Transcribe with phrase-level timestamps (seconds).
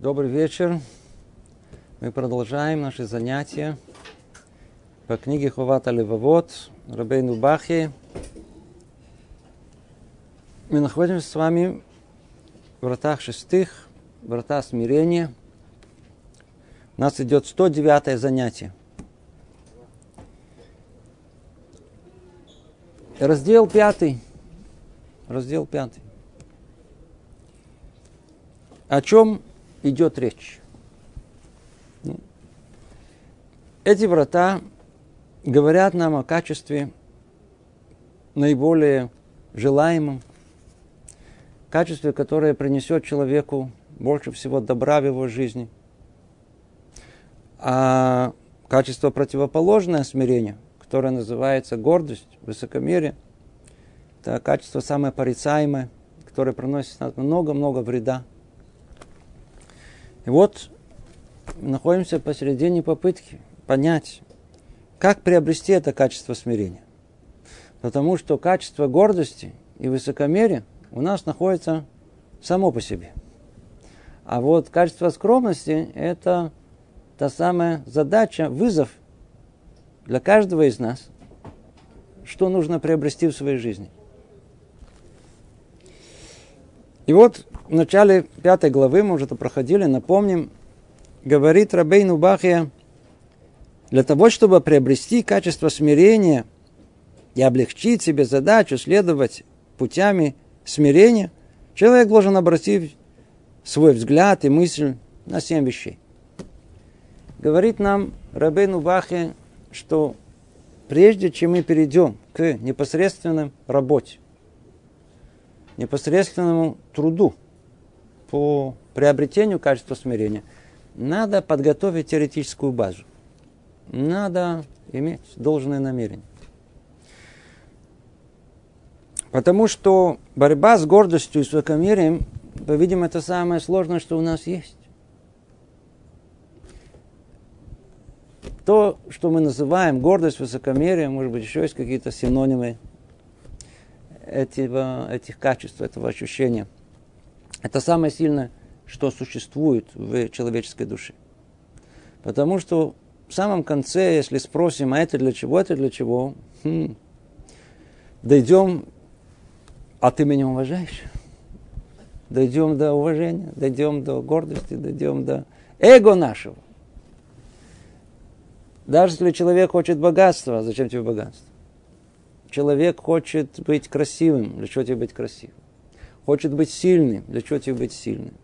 [0.00, 0.78] Добрый вечер.
[1.98, 3.76] Мы продолжаем наши занятия
[5.08, 7.90] по книге Хувата Левовод Рабейну Бахи.
[10.70, 11.82] Мы находимся с вами
[12.80, 13.88] в вратах шестых,
[14.22, 15.34] врата смирения.
[16.96, 18.72] У нас идет 109 занятие.
[23.18, 24.20] Раздел пятый.
[25.26, 26.04] Раздел пятый.
[28.86, 29.42] О чем
[29.88, 30.60] идет речь?
[33.84, 34.60] Эти врата
[35.44, 36.90] говорят нам о качестве
[38.34, 39.10] наиболее
[39.54, 40.20] желаемом,
[41.70, 45.68] качестве, которое принесет человеку больше всего добра в его жизни.
[47.58, 48.32] А
[48.68, 53.14] качество противоположное смирению, которое называется гордость, высокомерие,
[54.20, 55.88] это качество самое порицаемое,
[56.26, 58.24] которое приносит нам много-много вреда.
[60.24, 60.70] И вот
[61.56, 64.22] находимся посередине попытки понять,
[64.98, 66.82] как приобрести это качество смирения.
[67.80, 71.84] Потому что качество гордости и высокомерия у нас находится
[72.42, 73.12] само по себе.
[74.24, 76.52] А вот качество скромности– это
[77.16, 78.90] та самая задача, вызов
[80.06, 81.08] для каждого из нас,
[82.24, 83.90] что нужно приобрести в своей жизни.
[87.06, 90.50] И вот в начале пятой главы, мы уже это проходили, напомним,
[91.24, 92.70] говорит Рабейну Бахия,
[93.90, 96.44] для того, чтобы приобрести качество смирения
[97.34, 99.44] и облегчить себе задачу следовать
[99.76, 101.30] путями смирения,
[101.74, 102.96] человек должен обратить
[103.64, 105.98] свой взгляд и мысль на семь вещей.
[107.38, 109.34] Говорит нам Рабейну Бахе,
[109.70, 110.16] что
[110.88, 114.18] прежде чем мы перейдем к непосредственной работе,
[115.76, 117.34] непосредственному труду
[118.30, 120.42] по приобретению качества смирения,
[120.94, 123.04] надо подготовить теоретическую базу.
[123.90, 126.24] Надо иметь должное намерение.
[129.30, 132.22] Потому что борьба с гордостью и с высокомерием,
[132.66, 134.76] по-видимому, это самое сложное, что у нас есть.
[138.64, 142.76] То, что мы называем гордость, высокомерие, может быть, еще есть какие-то синонимы
[144.26, 146.66] этого, этих качеств, этого ощущения.
[147.62, 148.50] Это самое сильное,
[148.86, 151.14] что существует в человеческой душе.
[152.22, 152.94] Потому что
[153.28, 156.96] в самом конце, если спросим, а это для чего, это для чего, хм,
[158.22, 158.86] дойдем,
[160.00, 161.02] а ты меня уважаешь?
[162.30, 165.44] Дойдем до уважения, дойдем до гордости, дойдем до
[165.78, 166.56] эго нашего.
[168.86, 171.46] Даже если человек хочет богатства, зачем тебе богатство?
[172.50, 174.58] Человек хочет быть красивым.
[174.58, 175.54] Для чего тебе быть красивым?
[176.28, 177.24] Хочет быть сильным.
[177.26, 178.34] Для чего тебе быть сильным?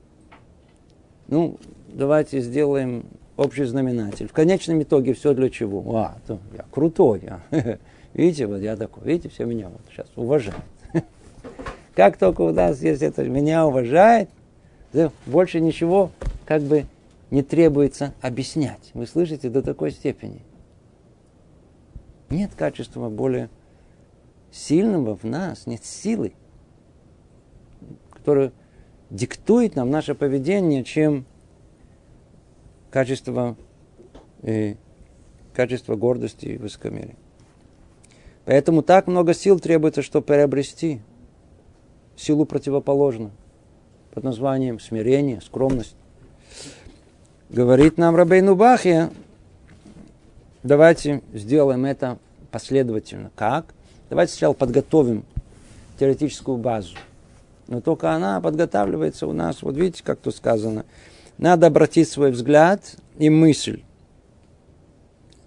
[1.26, 1.58] Ну,
[1.88, 3.04] давайте сделаем
[3.36, 4.26] общий знаменатель.
[4.26, 5.94] В конечном итоге все для чего?
[5.94, 7.20] А, то я крутой.
[7.24, 7.42] Я.
[8.14, 9.04] Видите, вот я такой.
[9.04, 10.64] Видите, все меня вот сейчас уважают.
[11.94, 14.30] Как только у нас есть это, меня уважает,
[15.26, 16.10] больше ничего
[16.46, 16.86] как бы
[17.30, 18.92] не требуется объяснять.
[18.94, 20.40] Вы слышите до такой степени.
[22.30, 23.50] Нет качества более
[24.50, 26.32] сильного в нас, нет силы,
[28.24, 28.52] которая
[29.10, 31.26] диктует нам наше поведение, чем
[32.90, 33.54] качество,
[34.40, 34.76] э,
[35.52, 37.16] качество гордости и высокомерия.
[38.46, 41.02] Поэтому так много сил требуется, чтобы приобрести
[42.16, 43.30] силу противоположную
[44.14, 45.94] под названием смирение, скромность.
[47.50, 49.10] Говорит нам Рабейну Бахия,
[50.62, 52.16] давайте сделаем это
[52.50, 53.30] последовательно.
[53.36, 53.74] Как?
[54.08, 55.24] Давайте сначала подготовим
[55.98, 56.96] теоретическую базу.
[57.66, 60.84] Но только она подготавливается у нас, вот видите, как тут сказано.
[61.38, 63.82] Надо обратить свой взгляд и мысль.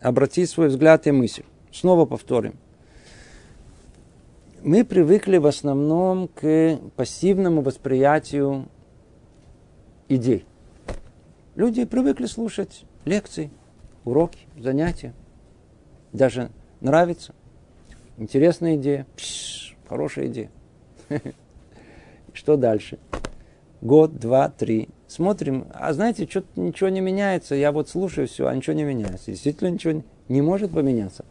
[0.01, 1.44] Обратить свой взгляд и мысль.
[1.72, 2.55] Снова повторим.
[4.64, 8.67] Мы привыкли в основном к пассивному восприятию
[10.09, 10.46] идей.
[11.55, 13.52] Люди привыкли слушать лекции,
[14.03, 15.13] уроки, занятия.
[16.11, 17.34] Даже нравится.
[18.17, 19.05] Интересная идея.
[19.16, 20.52] Пш, хорошая идея.
[22.37, 22.99] Что дальше?
[23.81, 24.89] Год, два, три.
[25.07, 27.55] Смотрим, а знаете, что ничего не меняется.
[27.55, 29.31] Я вот слушаю все, а ничего не меняется.
[29.31, 31.25] Действительно ничего не может поменяться.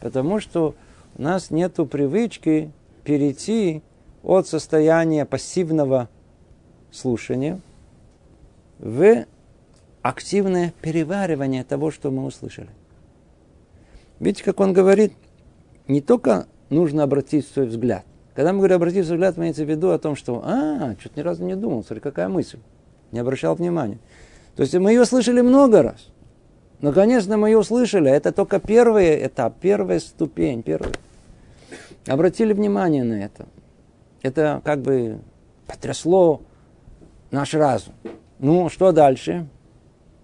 [0.00, 0.76] Потому что
[1.18, 2.70] у нас нет привычки
[3.02, 3.82] перейти
[4.22, 6.08] от состояния пассивного
[6.92, 7.60] слушания
[8.78, 9.26] в
[10.00, 12.70] активное переваривание того, что мы услышали.
[14.20, 15.12] Видите, как он говорит,
[15.88, 18.04] не только нужно обратить свой взгляд.
[18.34, 21.22] Когда мы говорим обратить свой взгляд, имеется в виду о том, что, а, что-то ни
[21.22, 22.58] разу не думал, смотри, какая мысль.
[23.10, 23.98] не обращал внимания.
[24.56, 26.08] То есть мы ее слышали много раз.
[26.80, 28.10] Но, конечно, мы ее услышали.
[28.10, 30.92] Это только первый этап, первая ступень, первый.
[32.06, 33.46] Обратили внимание на это.
[34.22, 35.20] Это как бы
[35.66, 36.40] потрясло
[37.30, 37.94] наш разум.
[38.38, 39.46] Ну, что дальше?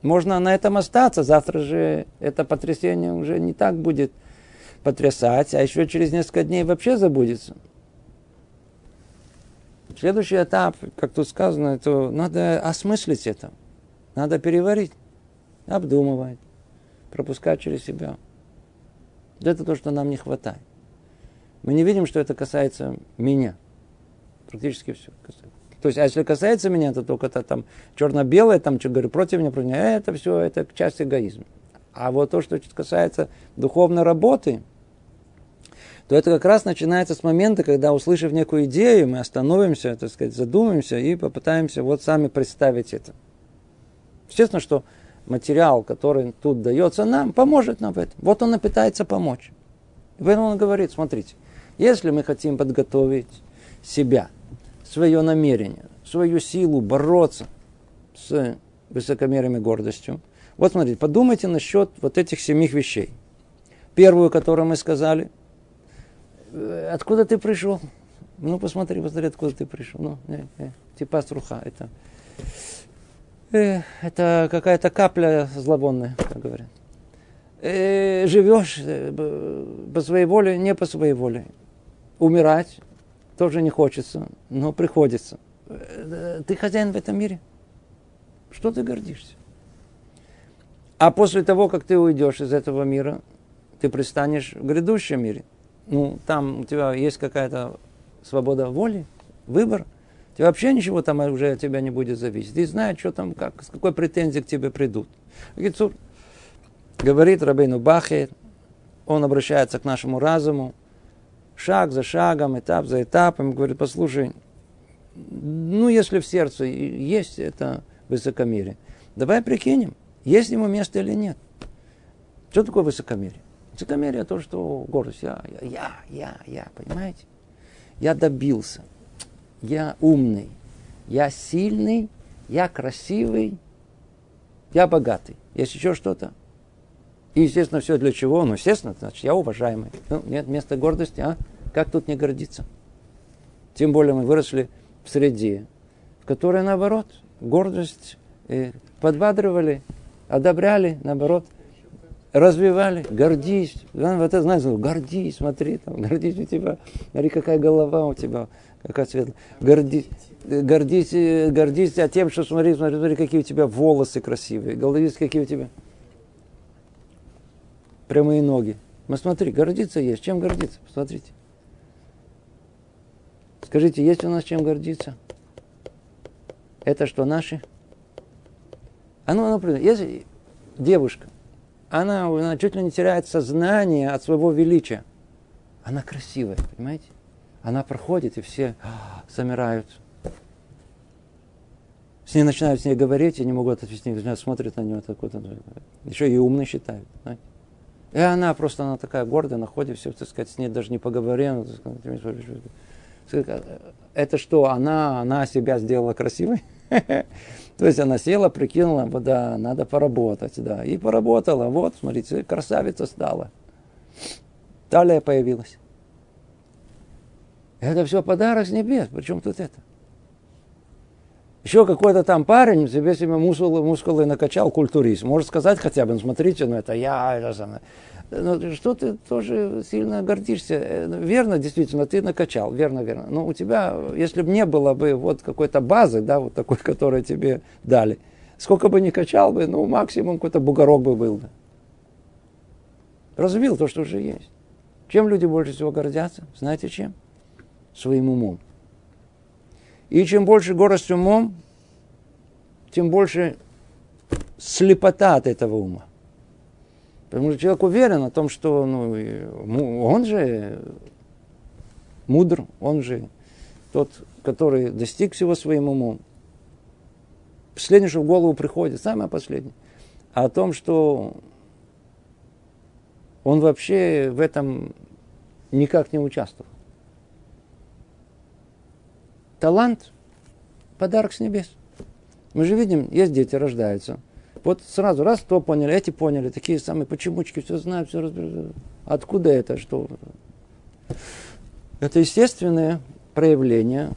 [0.02, 1.22] Можно на этом остаться.
[1.22, 4.12] Завтра же это потрясение уже не так будет
[4.82, 7.54] потрясать, а еще через несколько дней вообще забудется.
[9.98, 13.50] Следующий этап, как тут сказано, это надо осмыслить это.
[14.14, 14.92] Надо переварить,
[15.66, 16.38] обдумывать,
[17.10, 18.16] пропускать через себя.
[19.40, 20.60] Это то, что нам не хватает.
[21.64, 23.56] Мы не видим, что это касается меня.
[24.48, 25.58] Практически все касается.
[25.82, 27.64] То есть, а если касается меня, то только это там
[27.96, 31.44] черно-белое, там, что говорю, против меня, против меня, это все, это часть эгоизма.
[31.92, 34.62] А вот то, что касается духовной работы,
[36.08, 40.34] то это как раз начинается с момента, когда, услышав некую идею, мы остановимся, так сказать,
[40.34, 43.12] задумаемся и попытаемся вот сами представить это.
[44.30, 44.84] Естественно, что
[45.26, 48.14] материал, который тут дается нам, поможет нам в этом.
[48.18, 49.52] Вот он и пытается помочь.
[50.18, 51.34] И поэтому он говорит, смотрите,
[51.76, 53.28] если мы хотим подготовить
[53.82, 54.28] себя,
[54.84, 57.46] свое намерение, свою силу бороться
[58.16, 58.56] с
[58.88, 60.22] высокомерием и гордостью,
[60.56, 63.10] вот смотрите, подумайте насчет вот этих семих вещей.
[63.94, 65.30] Первую, которую мы сказали,
[66.92, 67.80] откуда ты пришел?
[68.38, 70.00] Ну, посмотри, посмотри, откуда ты пришел.
[70.00, 71.60] Ну, э, э, типа струха.
[71.64, 71.88] Это,
[73.52, 76.68] э, это какая-то капля зловонная, как говорят.
[77.60, 79.12] Э, живешь э,
[79.92, 81.46] по своей воле, не по своей воле.
[82.20, 82.78] Умирать
[83.36, 85.40] тоже не хочется, но приходится.
[85.66, 87.40] Э, ты хозяин в этом мире.
[88.50, 89.34] Что ты гордишься?
[90.98, 93.20] А после того, как ты уйдешь из этого мира,
[93.80, 95.44] ты пристанешь в грядущем мире–
[95.88, 97.78] ну, там у тебя есть какая-то
[98.22, 99.06] свобода воли,
[99.46, 99.86] выбор,
[100.36, 102.54] тебе вообще ничего там уже от тебя не будет зависеть.
[102.54, 105.08] Ты знаешь, что там, как, с какой претензией к тебе придут.
[105.56, 105.92] Гицур
[106.98, 108.28] говорит Рабейну Бахе,
[109.06, 110.74] он обращается к нашему разуму,
[111.56, 114.32] шаг за шагом, этап за этапом, говорит, послушай,
[115.14, 118.76] ну, если в сердце есть это высокомерие,
[119.16, 119.94] давай прикинем,
[120.24, 121.38] есть ему место или нет.
[122.50, 123.40] Что такое высокомерие?
[123.78, 125.22] Высокомерие то, что гордость.
[125.22, 127.26] Я, я, я, я, понимаете?
[128.00, 128.82] Я добился.
[129.62, 130.48] Я умный.
[131.06, 132.08] Я сильный.
[132.48, 133.56] Я красивый.
[134.72, 135.36] Я богатый.
[135.54, 136.32] Есть еще что-то?
[137.36, 138.44] И, естественно, все для чего?
[138.44, 139.92] Ну, естественно, значит, я уважаемый.
[140.10, 141.36] Ну, нет места гордости, а?
[141.72, 142.64] Как тут не гордиться?
[143.74, 144.68] Тем более мы выросли
[145.04, 145.66] в среде,
[146.20, 147.06] в которой, наоборот,
[147.40, 149.82] гордость э, подбадривали,
[150.28, 151.46] одобряли, наоборот–
[152.38, 153.74] развивали, гордись.
[153.92, 156.78] Вот это, знаешь, гордись, смотри, там, гордись у тебя,
[157.10, 158.48] смотри, какая голова у тебя,
[158.82, 159.34] какая светлая.
[159.60, 160.08] Гордись,
[160.44, 161.12] гордись,
[161.52, 165.68] гордись тем, что смотри, смотри, смотри, какие у тебя волосы красивые, гордись, какие у тебя
[168.08, 168.76] прямые ноги.
[169.06, 170.22] Ну смотри, гордиться есть.
[170.22, 170.78] Чем гордиться?
[170.86, 171.32] Посмотрите.
[173.62, 175.16] Скажите, есть у нас чем гордиться?
[176.84, 177.62] Это что, наши?
[179.26, 180.24] А ну, например, если
[180.78, 181.28] девушка,
[181.90, 185.04] она, она чуть ли не теряет сознание от своего величия.
[185.84, 187.06] Она красивая, понимаете?
[187.62, 189.86] Она проходит, и все а, замирают.
[192.26, 195.32] С ней начинают с ней говорить, и не могут начинают смотрят на нее, так вот,
[196.04, 197.08] еще и умно считают.
[197.22, 197.40] Знаете?
[198.12, 201.66] И она просто, она такая гордая, находит все, так сказать, с ней даже не поговорим.
[204.14, 206.62] Это что, она, она себя сделала красивой?
[207.78, 210.84] То есть она села, прикинула, да, надо поработать, да.
[210.84, 213.50] И поработала, вот, смотрите, красавица стала.
[214.90, 215.78] Талия появилась.
[217.78, 219.08] Это все подарок с небес.
[219.12, 219.78] Причем тут это?
[221.62, 225.22] Еще какой-то там парень себе себе мускулы, мускулы накачал, культурист.
[225.22, 227.80] Может сказать хотя бы, ну, смотрите, ну это я, это.
[228.30, 230.74] Ну, что ты тоже сильно гордишься.
[230.74, 233.26] Э, ну, верно, действительно, ты накачал, верно, верно.
[233.28, 237.24] Но у тебя, если бы не было бы вот какой-то базы, да, вот такой, которую
[237.24, 238.18] тебе дали,
[238.58, 241.38] сколько бы ни качал бы, ну, максимум какой-то бугорок бы был.
[241.38, 241.48] Да.
[243.36, 244.50] Развил то, что уже есть.
[245.08, 246.44] Чем люди больше всего гордятся?
[246.54, 247.14] Знаете чем?
[247.94, 248.58] Своим умом.
[250.10, 251.54] И чем больше гордость умом,
[252.90, 253.56] тем больше
[254.58, 256.07] слепота от этого ума.
[257.30, 260.82] Потому что человек уверен о том, что ну, он же
[262.26, 263.28] мудр, он же
[263.92, 264.10] тот,
[264.42, 266.20] который достиг всего своим умом.
[267.74, 269.74] Последнее, что в голову приходит, самое последнее,
[270.32, 271.34] о том, что
[273.44, 274.94] он вообще в этом
[275.70, 276.68] никак не участвовал.
[279.60, 280.12] Талант–
[280.98, 281.70] подарок с небес.
[282.54, 284.18] Мы же видим, есть дети, рождаются.
[284.64, 288.74] Вот сразу раз, то поняли, эти поняли, такие самые почемучки, все знают, все разбирают.
[289.04, 290.08] Откуда это, что?
[292.00, 293.00] Это естественное
[293.34, 294.10] проявление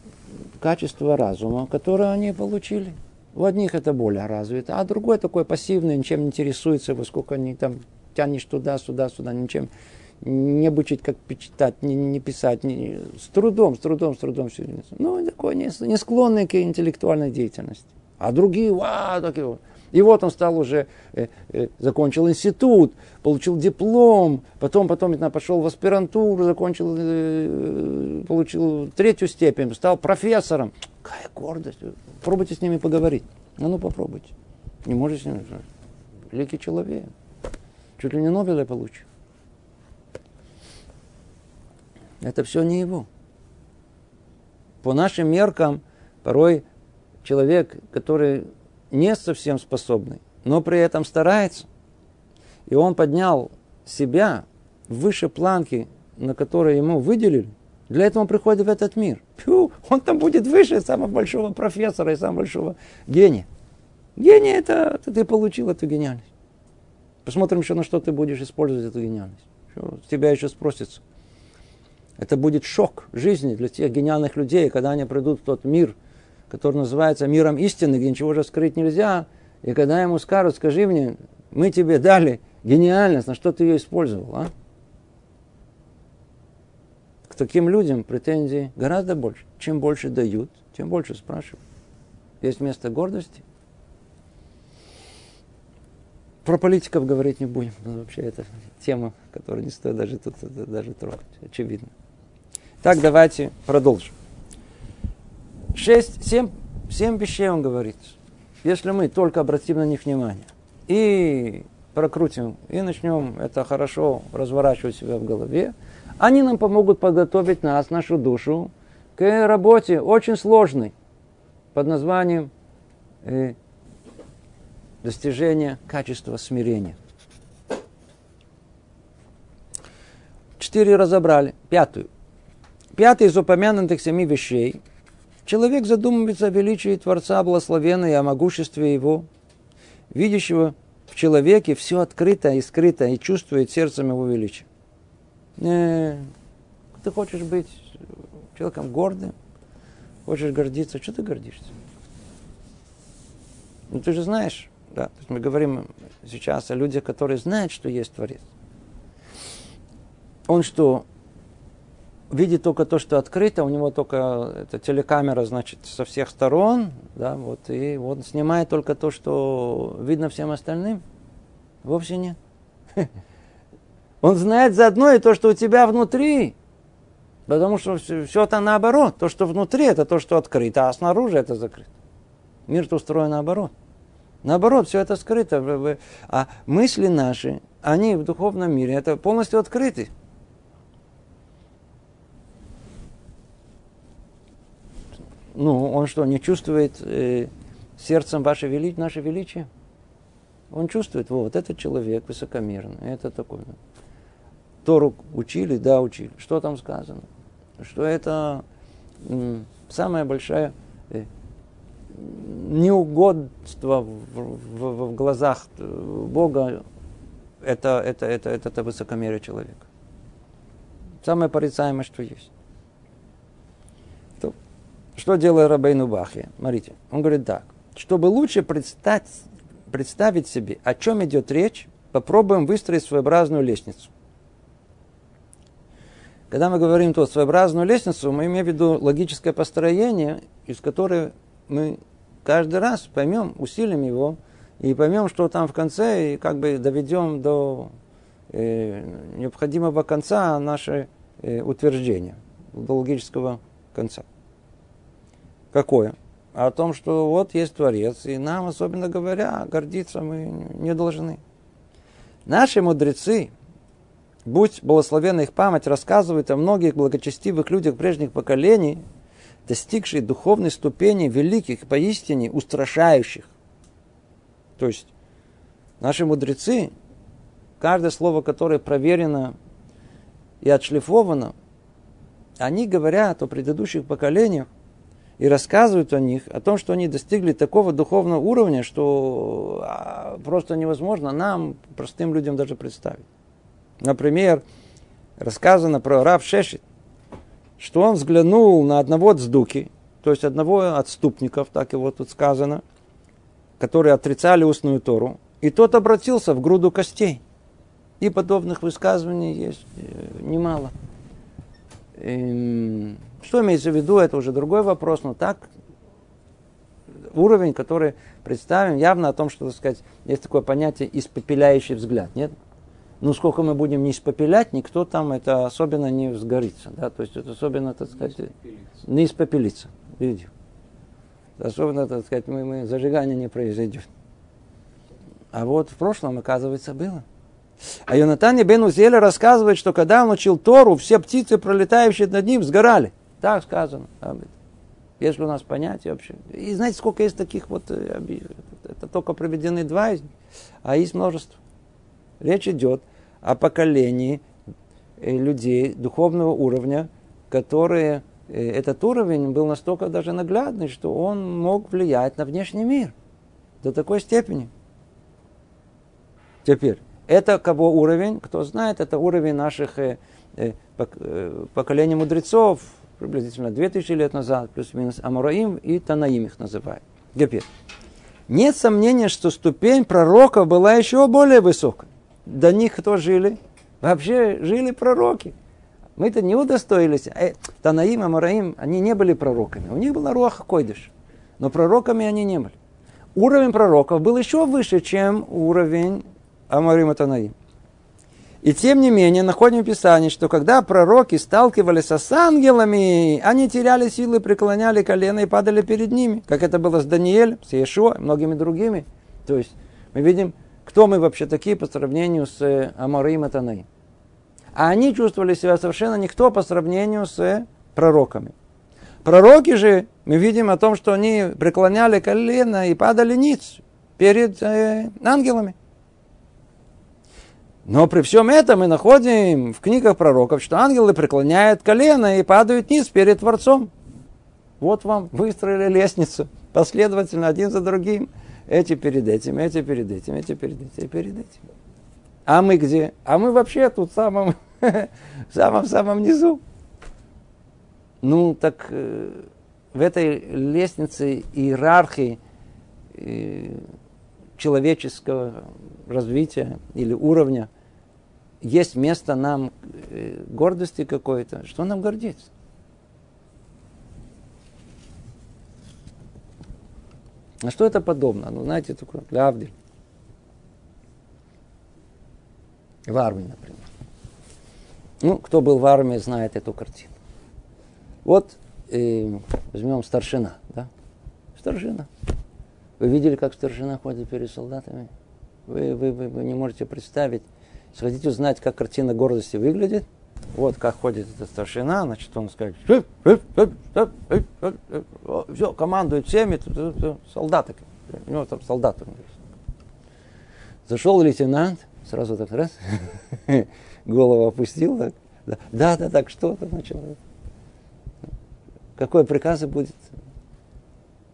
[0.59, 2.93] качества разума, которое они получили.
[3.33, 7.79] У одних это более развито, а другой такой пассивный, ничем не интересуется, поскольку они там
[8.13, 9.69] тянешь туда, сюда, сюда, ничем
[10.21, 14.67] не обучить, как читать, не, не писать, не, с трудом, с трудом, с трудом все.
[14.99, 17.85] Ну, такой не, не склонный к интеллектуальной деятельности.
[18.19, 19.61] А другие, вау, такие вот.
[19.91, 22.93] И вот он стал уже, э, э, закончил институт,
[23.23, 30.71] получил диплом, потом, потом пошел в аспирантуру, закончил, э, получил третью степень, стал профессором.
[31.01, 31.79] Какая гордость.
[32.23, 33.23] Пробуйте с ними поговорить.
[33.57, 34.33] А ну попробуйте.
[34.85, 35.45] Не можете с ними.
[36.31, 37.03] Великий человек.
[37.97, 39.05] Чуть ли не Нобеля получил.
[42.21, 43.05] Это все не его.
[44.83, 45.81] По нашим меркам,
[46.23, 46.63] порой
[47.23, 48.45] человек, который
[48.91, 51.65] не совсем способный, но при этом старается,
[52.67, 53.51] и он поднял
[53.85, 54.45] себя
[54.87, 57.49] выше планки, на которой ему выделили,
[57.89, 59.21] для этого он приходит в этот мир.
[59.37, 63.45] Фу, он там будет выше самого большого профессора и самого большого гения.
[64.15, 66.31] Гений это, это ты получил эту гениальность.
[67.25, 69.45] Посмотрим еще, на что ты будешь использовать эту гениальность.
[70.09, 71.01] Тебя еще спросится.
[72.17, 75.95] Это будет шок жизни для тех гениальных людей, когда они придут в тот мир,
[76.51, 79.25] который называется миром истины, где ничего уже скрыть нельзя.
[79.61, 81.15] И когда ему скажут, скажи мне,
[81.49, 84.47] мы тебе дали гениальность, на что ты ее использовал, а?
[87.29, 89.45] К таким людям претензий гораздо больше.
[89.59, 91.63] Чем больше дают, тем больше спрашивают.
[92.41, 93.41] Есть место гордости.
[96.43, 97.71] Про политиков говорить не будем.
[97.85, 98.43] Ну, вообще это
[98.85, 101.21] тема, которую не стоит даже тут даже трогать.
[101.41, 101.87] Очевидно.
[102.83, 104.13] Так, давайте продолжим.
[105.75, 106.49] Шесть, семь,
[106.89, 107.95] семь вещей он говорит.
[108.63, 110.45] Если мы только обратим на них внимание
[110.87, 111.63] и
[111.93, 115.73] прокрутим, и начнем это хорошо разворачивать себя в голове,
[116.19, 118.69] они нам помогут подготовить нас, нашу душу,
[119.15, 120.93] к работе очень сложной
[121.73, 122.51] под названием
[123.23, 123.53] э,
[125.03, 126.95] достижение качества смирения.
[130.59, 131.55] Четыре разобрали.
[131.69, 132.07] Пятую.
[132.95, 134.81] Пятый из упомянутых семи вещей.
[135.51, 139.25] Человек задумывается о величии Творца, благословенного о могуществе Его,
[140.13, 140.73] видящего
[141.07, 144.63] в человеке все открыто и скрыто, и чувствует сердцем Его величия.
[145.57, 146.25] Не,
[147.03, 147.67] ты хочешь быть
[148.57, 149.33] человеком гордым,
[150.25, 151.65] хочешь гордиться, что ты гордишься?
[153.89, 155.85] Ну ты же знаешь, да, то есть мы говорим
[156.25, 158.39] сейчас о людях, которые знают, что есть Творец.
[160.47, 161.05] Он что,
[162.31, 167.35] видит только то, что открыто, у него только эта телекамера, значит, со всех сторон, да,
[167.35, 171.01] вот, и вот снимает только то, что видно всем остальным.
[171.83, 172.37] Вовсе нет.
[174.21, 176.55] Он знает заодно и то, что у тебя внутри.
[177.47, 179.17] Потому что все это наоборот.
[179.17, 181.89] То, что внутри, это то, что открыто, а снаружи это закрыто.
[182.67, 183.71] Мир-то устроен наоборот.
[184.43, 185.97] Наоборот, все это скрыто.
[186.27, 190.09] А мысли наши, они в духовном мире, это полностью открыты.
[195.53, 197.47] Ну, он что, не чувствует э,
[197.97, 198.93] сердцем ваше вели...
[198.97, 199.67] наше величие?
[200.71, 203.59] Он чувствует, вот этот человек высокомерный, это такой.
[204.85, 206.31] Тору учили, да, учили.
[206.37, 207.21] Что там сказано?
[207.81, 208.63] Что это
[209.27, 210.71] м, самая большая
[211.09, 211.25] э,
[212.69, 216.83] неугодство в, в, в глазах Бога,
[217.61, 219.85] это, это, это, это, это высокомерие человека.
[221.23, 222.51] Самое порицаемое, что есть.
[225.21, 226.49] То, что делает Рабейну Бахи?
[226.57, 227.61] Смотрите, он говорит так.
[227.95, 229.29] Чтобы лучше представить,
[229.91, 234.09] представить себе, о чем идет речь, попробуем выстроить своеобразную лестницу.
[236.49, 241.33] Когда мы говорим тут своеобразную лестницу, мы имеем в виду логическое построение, из которой
[241.67, 241.99] мы
[242.43, 244.37] каждый раз поймем, усилим его,
[244.79, 247.91] и поймем, что там в конце, и как бы доведем до
[248.49, 249.03] э,
[249.37, 251.09] необходимого конца наше
[251.43, 252.33] э, утверждение,
[252.73, 253.59] до логического
[253.93, 254.23] конца.
[255.71, 256.15] Какое?
[256.53, 261.39] О том, что вот есть Творец, и нам, особенно говоря, гордиться мы не должны.
[262.45, 263.51] Наши мудрецы,
[264.43, 269.01] будь благословенна их память, рассказывает о многих благочестивых людях прежних поколений,
[269.67, 273.45] достигших духовной ступени великих, поистине устрашающих.
[274.77, 275.07] То есть
[276.01, 276.91] наши мудрецы,
[277.79, 279.53] каждое слово, которое проверено
[280.59, 281.55] и отшлифовано,
[282.57, 284.67] они говорят о предыдущих поколениях,
[285.41, 290.75] и рассказывают о них, о том, что они достигли такого духовного уровня, что а, просто
[290.75, 293.25] невозможно нам, простым людям, даже представить.
[294.01, 294.61] Например,
[295.39, 296.83] рассказано про раб Шешит,
[297.79, 299.89] что он взглянул на одного дздуки,
[300.21, 302.83] то есть одного отступников, так его тут сказано,
[303.79, 307.41] которые отрицали устную Тору, и тот обратился в груду костей.
[308.19, 310.91] И подобных высказываний есть э, немало.
[313.41, 315.69] Что имеется в виду, это уже другой вопрос, но так
[317.33, 322.51] уровень, который представим, явно о том, что, так сказать, есть такое понятие испопеляющий взгляд, нет?
[323.21, 327.37] Ну, сколько мы будем не испопелять, никто там это особенно не взгорится, да, то есть
[327.37, 328.35] это особенно, так сказать,
[329.05, 330.49] не испопелиться, видите?
[331.59, 334.03] Особенно, так сказать, мы, мы зажигание не произойдет.
[335.51, 337.23] А вот в прошлом, оказывается, было.
[338.05, 342.63] А Йонатан бен Узеля рассказывает, что когда он учил Тору, все птицы, пролетающие над ним,
[342.63, 343.11] сгорали.
[343.41, 344.47] Так сказано этом.
[345.19, 346.35] Если у нас понятие вообще.
[346.51, 348.39] И знаете, сколько есть таких вот, э,
[348.83, 350.31] это только проведены два из них,
[350.81, 351.59] а есть множество.
[352.39, 353.03] Речь идет
[353.39, 354.41] о поколении
[355.17, 357.07] э, людей духовного уровня,
[357.49, 363.13] которые э, этот уровень был настолько даже наглядный, что он мог влиять на внешний мир
[363.83, 364.69] до такой степени.
[366.63, 368.39] Теперь, это кого уровень?
[368.39, 369.97] Кто знает, это уровень наших
[371.73, 372.81] поколений мудрецов,
[373.21, 377.03] приблизительно 2000 лет назад, плюс-минус Амураим и Танаим их называют.
[377.35, 377.61] Теперь,
[378.47, 382.09] нет сомнения, что ступень пророков была еще более высокой.
[382.47, 383.59] До них кто жили?
[384.01, 385.53] Вообще жили пророки.
[386.15, 387.27] Мы-то не удостоились.
[387.27, 389.89] Э, Танаим, Амараим, они не были пророками.
[389.89, 391.11] У них была Руаха Койдыш.
[391.59, 392.73] Но пророками они не были.
[393.35, 396.25] Уровень пророков был еще выше, чем уровень
[396.69, 397.53] Амарим Танаим.
[398.61, 404.07] И тем не менее, находим в Писании, что когда пророки сталкивались с ангелами, они теряли
[404.07, 408.21] силы, преклоняли колено и падали перед ними, как это было с Даниэлем, с Иешуа и
[408.21, 409.05] многими другими.
[409.47, 409.71] То есть
[410.13, 410.53] мы видим,
[410.85, 413.87] кто мы вообще такие по сравнению с Амарим и Танаим.
[414.75, 418.51] А они чувствовали себя совершенно никто по сравнению с пророками.
[419.23, 423.77] Пророки же, мы видим о том, что они преклоняли колено и падали ниц
[424.17, 425.75] перед э, ангелами.
[427.85, 432.89] Но при всем этом мы находим в книгах пророков, что ангелы преклоняют колено и падают
[432.89, 433.89] низ перед Творцом.
[434.79, 438.29] Вот вам выстроили лестницу последовательно один за другим.
[438.67, 441.61] Эти перед этим, эти перед этим, эти перед этим, перед этим.
[442.45, 443.13] А мы где?
[443.25, 444.55] А мы вообще тут в самом,
[445.51, 446.59] самом-самом низу.
[448.21, 449.31] Ну, так э,
[449.93, 452.39] в этой лестнице иерархии
[453.15, 453.75] э,
[454.57, 455.63] человеческого
[456.11, 457.69] развития или уровня,
[458.61, 459.71] есть место нам
[460.09, 462.47] э, гордости какой-то, что нам гордиться?
[467.63, 468.49] А что это подобно?
[468.49, 469.71] Ну, знаете, такое, Гавдиль.
[473.05, 473.81] В армии, например.
[475.21, 477.13] Ну, кто был в армии, знает эту картину.
[478.23, 478.57] Вот
[478.89, 479.39] э,
[479.73, 480.87] возьмем старшина, да?
[481.57, 482.07] Старшина.
[482.99, 485.07] Вы видели, как старшина ходит перед солдатами?
[485.67, 487.43] Вы, вы, вы, вы не можете представить.
[487.91, 490.05] Если хотите узнать, как картина гордости выглядит,
[490.55, 493.03] вот как ходит эта старшина, значит, он скажет, все,
[495.73, 496.59] командует всеми,
[497.33, 497.75] солдаты.
[498.27, 499.05] У него там солдаты.
[500.87, 502.71] Зашел лейтенант, сразу так раз,
[504.05, 505.13] голову опустил, так,
[505.71, 507.01] да, да, так, что то начал.
[508.97, 509.95] Какой приказ будет?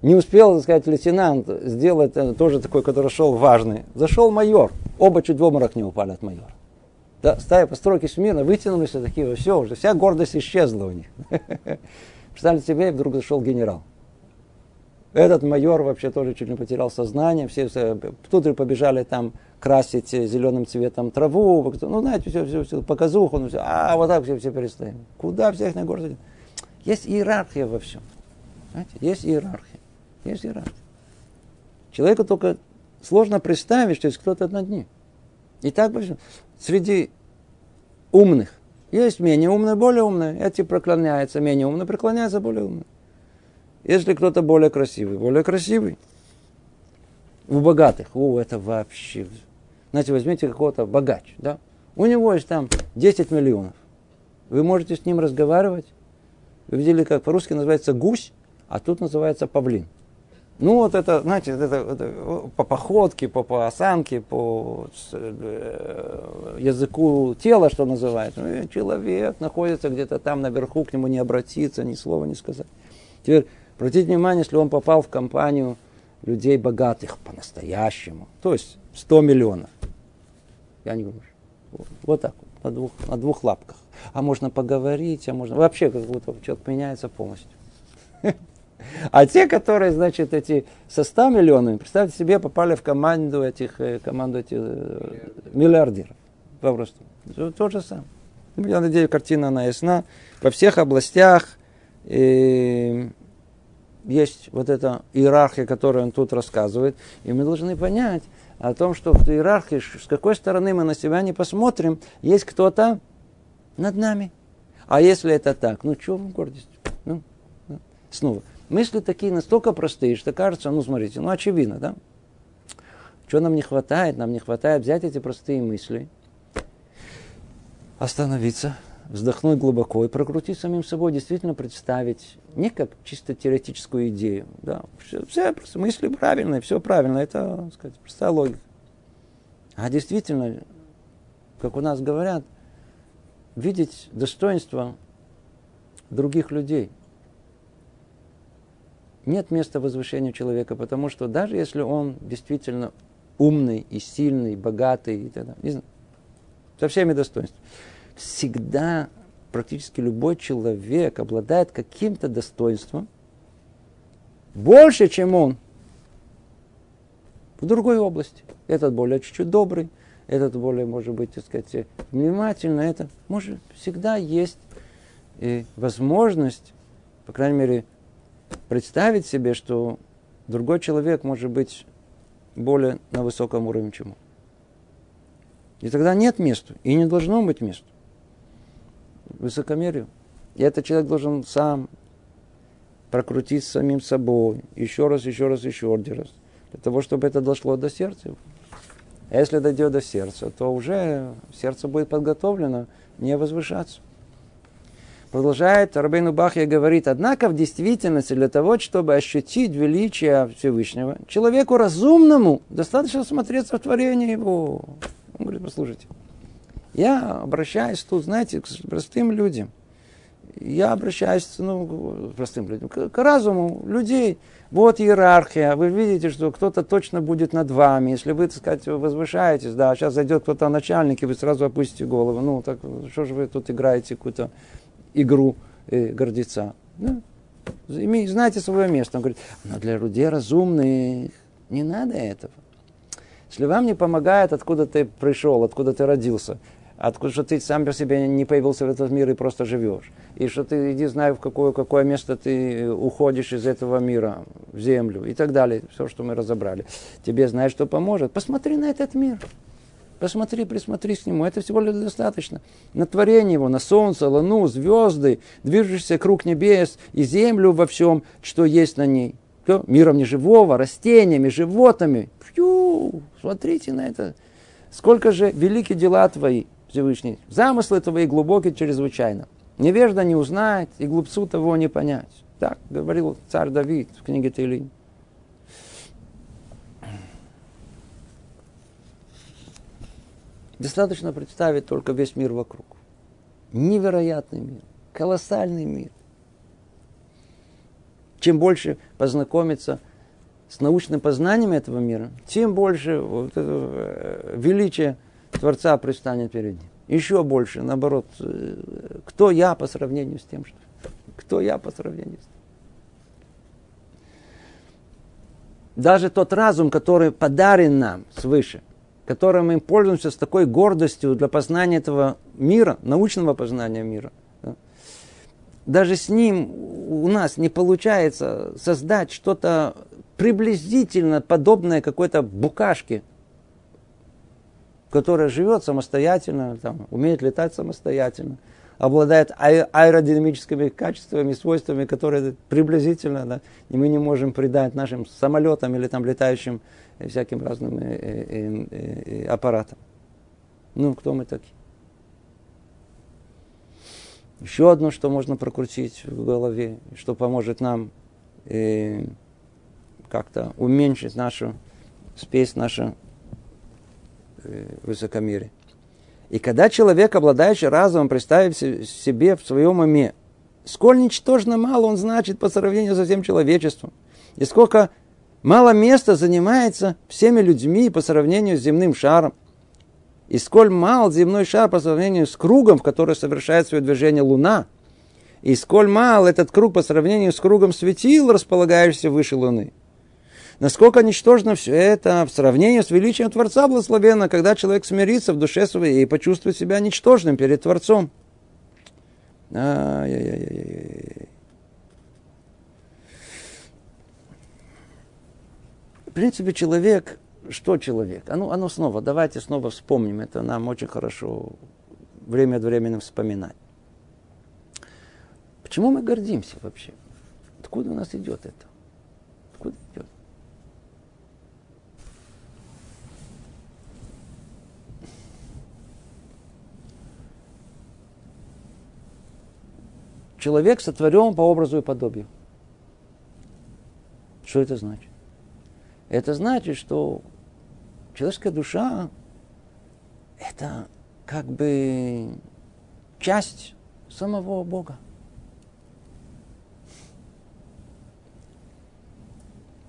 [0.01, 3.83] Не успел, так сказать, лейтенант сделать э, тоже такой, который шел важный.
[3.95, 4.71] Зашел майор.
[4.99, 6.51] Оба чуть в обморок не упали от майора.
[7.23, 11.07] Да, стая постройки смирно, вытянулись и такие, все, уже вся гордость исчезла у них.
[12.31, 13.81] Представьте себе, вдруг зашел генерал.
[15.13, 17.97] Этот майор вообще тоже чуть не потерял сознание, все, все
[18.29, 23.47] тут же побежали там красить зеленым цветом траву, ну, знаете, все, все, все, показуху, ну,
[23.47, 25.05] все, а вот так все, все перестаем.
[25.17, 26.17] Куда всех на гордость?
[26.85, 28.01] Есть иерархия во всем.
[28.73, 29.76] Знаете, есть иерархия.
[30.27, 30.73] Есть иерархия.
[31.91, 32.57] Человеку только
[33.01, 34.85] сложно представить, что есть кто-то над ним.
[35.61, 35.91] И так
[36.59, 37.09] среди
[38.11, 38.53] умных
[38.91, 40.39] есть менее умные, более умные.
[40.39, 42.85] Эти преклоняются, менее умные, преклоняются более умные.
[43.83, 45.97] Если кто-то более красивый, более красивый.
[47.47, 49.27] У богатых, о, это вообще...
[49.91, 51.59] Знаете, возьмите какого-то богач, да?
[51.95, 53.73] У него есть там 10 миллионов.
[54.49, 55.85] Вы можете с ним разговаривать.
[56.67, 58.33] Вы видели, как по-русски называется гусь,
[58.67, 59.87] а тут называется павлин.
[60.59, 67.69] Ну, вот это, знаете, это, это, по походке, по, по осанке, по э, языку тела,
[67.69, 68.41] что называется.
[68.41, 72.67] Ну, человек находится где-то там наверху, к нему не обратиться, ни слова не сказать.
[73.21, 73.45] Теперь
[73.77, 75.77] Обратите внимание, если он попал в компанию
[76.23, 79.69] людей богатых по-настоящему, то есть 100 миллионов.
[80.83, 81.21] Я не говорю.
[82.03, 83.77] Вот так вот, на двух, на двух лапках.
[84.13, 85.55] А можно поговорить, а можно...
[85.55, 87.51] Вообще, как будто человек меняется полностью.
[89.11, 93.99] А те, которые, значит, эти со 100 миллионами, представьте себе, попали в команду этих, э,
[93.99, 96.15] команду этих э, миллиардеров.
[96.61, 97.03] Попросту.
[97.55, 98.07] То же самое.
[98.57, 100.03] Я надеюсь, картина она ясна.
[100.41, 101.57] Во всех областях
[102.05, 103.09] э,
[104.05, 106.95] есть вот эта иерархия, которую он тут рассказывает.
[107.23, 108.23] И мы должны понять
[108.57, 112.99] о том, что в иерархии, с какой стороны мы на себя не посмотрим, есть кто-то
[113.75, 114.31] над нами.
[114.87, 116.67] А если это так, ну чего вы гордитесь?
[117.05, 117.21] Ну,
[117.67, 118.41] ну, снова.
[118.69, 121.95] Мысли такие настолько простые, что кажется, ну смотрите, ну очевидно, да?
[123.27, 124.17] Что нам не хватает?
[124.17, 126.09] Нам не хватает взять эти простые мысли,
[127.99, 128.77] остановиться,
[129.09, 134.47] вздохнуть глубоко и прокрутить самим собой, действительно представить не как чисто теоретическую идею.
[134.61, 138.59] Да, все, все просто мысли правильные, все правильно, это, так сказать, простая логика.
[139.75, 140.63] А действительно,
[141.59, 142.43] как у нас говорят,
[143.55, 144.95] видеть достоинство
[146.09, 146.91] других людей.
[149.27, 152.93] Нет места возвышению человека, потому что даже если он действительно
[153.37, 155.83] умный и сильный, богатый, и так далее,
[156.79, 157.61] со всеми достоинствами,
[158.15, 159.09] всегда
[159.51, 163.09] практически любой человек обладает каким-то достоинством,
[164.55, 165.57] больше, чем он
[167.59, 168.43] в другой области.
[168.67, 169.89] Этот более чуть-чуть добрый,
[170.27, 172.79] этот более, может быть, так сказать, внимательно.
[172.79, 174.57] Это может всегда есть
[175.39, 176.71] и возможность,
[177.25, 177.85] по крайней мере,
[178.69, 179.99] представить себе, что
[180.47, 181.85] другой человек может быть
[182.55, 184.15] более на высоком уровне, чем он.
[185.81, 187.85] И тогда нет места, и не должно быть места
[189.29, 190.07] высокомерию.
[190.55, 191.89] И этот человек должен сам
[193.11, 196.33] прокрутить самим собой еще раз, еще раз, еще один раз,
[196.71, 198.35] для того, чтобы это дошло до сердца.
[199.29, 204.01] А если дойдет до сердца, то уже сердце будет подготовлено не возвышаться.
[205.31, 212.61] Продолжает Рабейну Бахья говорит, однако в действительности для того, чтобы ощутить величие Всевышнего, человеку разумному
[212.69, 214.81] достаточно смотреться в творение его.
[215.37, 216.07] Он говорит, послушайте,
[216.93, 219.69] я обращаюсь тут, знаете, к простым людям.
[220.59, 224.39] Я обращаюсь ну, к простым людям, к, к разуму людей.
[224.71, 225.75] Вот иерархия.
[225.75, 228.11] Вы видите, что кто-то точно будет над вами.
[228.11, 232.41] Если вы, так сказать, возвышаетесь, да, сейчас зайдет кто-то начальник, и вы сразу опустите голову.
[232.41, 232.79] Ну, так
[233.11, 234.49] что же вы тут играете какую-то
[235.21, 235.55] игру
[235.87, 236.73] э, гордеца?
[236.97, 237.21] Да?
[237.87, 239.17] Знаете свое место.
[239.17, 241.31] Он говорит, но для людей разумных
[241.69, 242.53] не надо этого.
[243.49, 246.57] Если вам не помогает, откуда ты пришел, откуда ты родился,
[246.97, 250.11] откуда что ты сам по себе не появился в этот мир и просто живешь.
[250.35, 254.79] И что ты иди знай, в какое, какое место ты уходишь из этого мира, в
[254.79, 255.83] землю и так далее.
[255.91, 256.85] Все, что мы разобрали.
[257.23, 258.31] Тебе знаешь, что поможет.
[258.31, 259.39] Посмотри на этот мир.
[260.19, 261.45] Посмотри, присмотрись к нему.
[261.45, 262.61] Это всего лишь достаточно.
[262.93, 268.65] На творение его, на солнце, луну, звезды, движущийся круг небес и землю во всем, что
[268.65, 269.35] есть на ней.
[269.63, 269.83] Что?
[269.85, 272.29] Миром неживого, растениями, животными.
[272.39, 274.33] Фью, смотрите на это.
[274.91, 276.65] Сколько же велики дела твои.
[276.89, 277.37] Всевышний.
[277.49, 279.47] Замыслы твои глубокие чрезвычайно.
[279.77, 282.43] Невежда не узнает, и глупцу того не понять.
[282.59, 284.89] Так говорил царь Давид в книге Тейли.
[290.79, 292.85] Достаточно представить только весь мир вокруг.
[293.73, 296.11] Невероятный мир, колоссальный мир.
[298.39, 299.99] Чем больше познакомиться
[300.69, 305.17] с научным познанием этого мира, тем больше вот это э, величие
[305.51, 306.89] Творца предстанет перед ним.
[307.07, 310.77] Еще больше, наоборот, э, кто я по сравнению с тем, что...
[311.35, 312.53] Кто я по сравнению с тем?
[315.95, 318.81] Даже тот разум, который подарен нам свыше,
[319.27, 324.31] которым мы пользуемся с такой гордостью для познания этого мира, научного познания мира,
[324.63, 324.75] да,
[325.85, 329.95] даже с ним у нас не получается создать что-то
[330.37, 333.21] приблизительно подобное какой-то букашке,
[335.09, 338.57] которая живет самостоятельно, там, умеет летать самостоятельно,
[338.97, 346.07] обладает аэродинамическими качествами, свойствами, которые приблизительно да, и мы не можем придать нашим самолетам или
[346.07, 349.97] там летающим э, всяким разным э, э, э, аппаратам.
[350.95, 351.73] Ну, кто мы такие?
[354.59, 358.11] Еще одно, что можно прокрутить в голове, что поможет нам
[358.65, 359.25] э,
[360.29, 361.75] как-то уменьшить нашу
[362.35, 363.15] спесь, нашу
[364.63, 365.71] Э, высокомерие.
[366.49, 370.33] И когда человек, обладающий разумом, представит себе в своем уме
[370.83, 374.11] сколь ничтожно мало он значит по сравнению со всем человечеством.
[374.55, 375.09] И сколько
[375.67, 379.53] мало места занимается всеми людьми по сравнению с земным шаром.
[380.47, 384.85] И сколь мал земной шар по сравнению с кругом, в который совершает свое движение Луна.
[385.61, 389.91] И сколь мал этот круг по сравнению с кругом светил, располагающийся выше Луны.
[390.79, 395.85] Насколько ничтожно все это в сравнении с величием Творца благословенно, когда человек смирится в душе
[395.85, 398.31] своей и почувствует себя ничтожным перед Творцом.
[399.73, 401.56] Ай-яй-яй-яй-яй.
[406.37, 407.39] Принципе, человек,
[407.71, 408.43] что человек?
[408.47, 410.39] А ну, ну снова, давайте снова вспомним.
[410.39, 411.71] Это нам очень хорошо
[412.45, 413.75] время от времени вспоминать.
[415.81, 417.11] Почему мы гордимся вообще?
[417.79, 418.85] Откуда у нас идет это?
[419.73, 420.27] Откуда идет?
[430.59, 432.45] Человек сотворен по образу и подобию.
[434.63, 435.31] Что это значит?
[436.29, 437.41] Это значит, что
[438.33, 439.29] человеческая душа–
[440.59, 441.07] это
[441.45, 442.59] как бы
[443.39, 443.95] часть
[444.29, 445.17] самого Бога.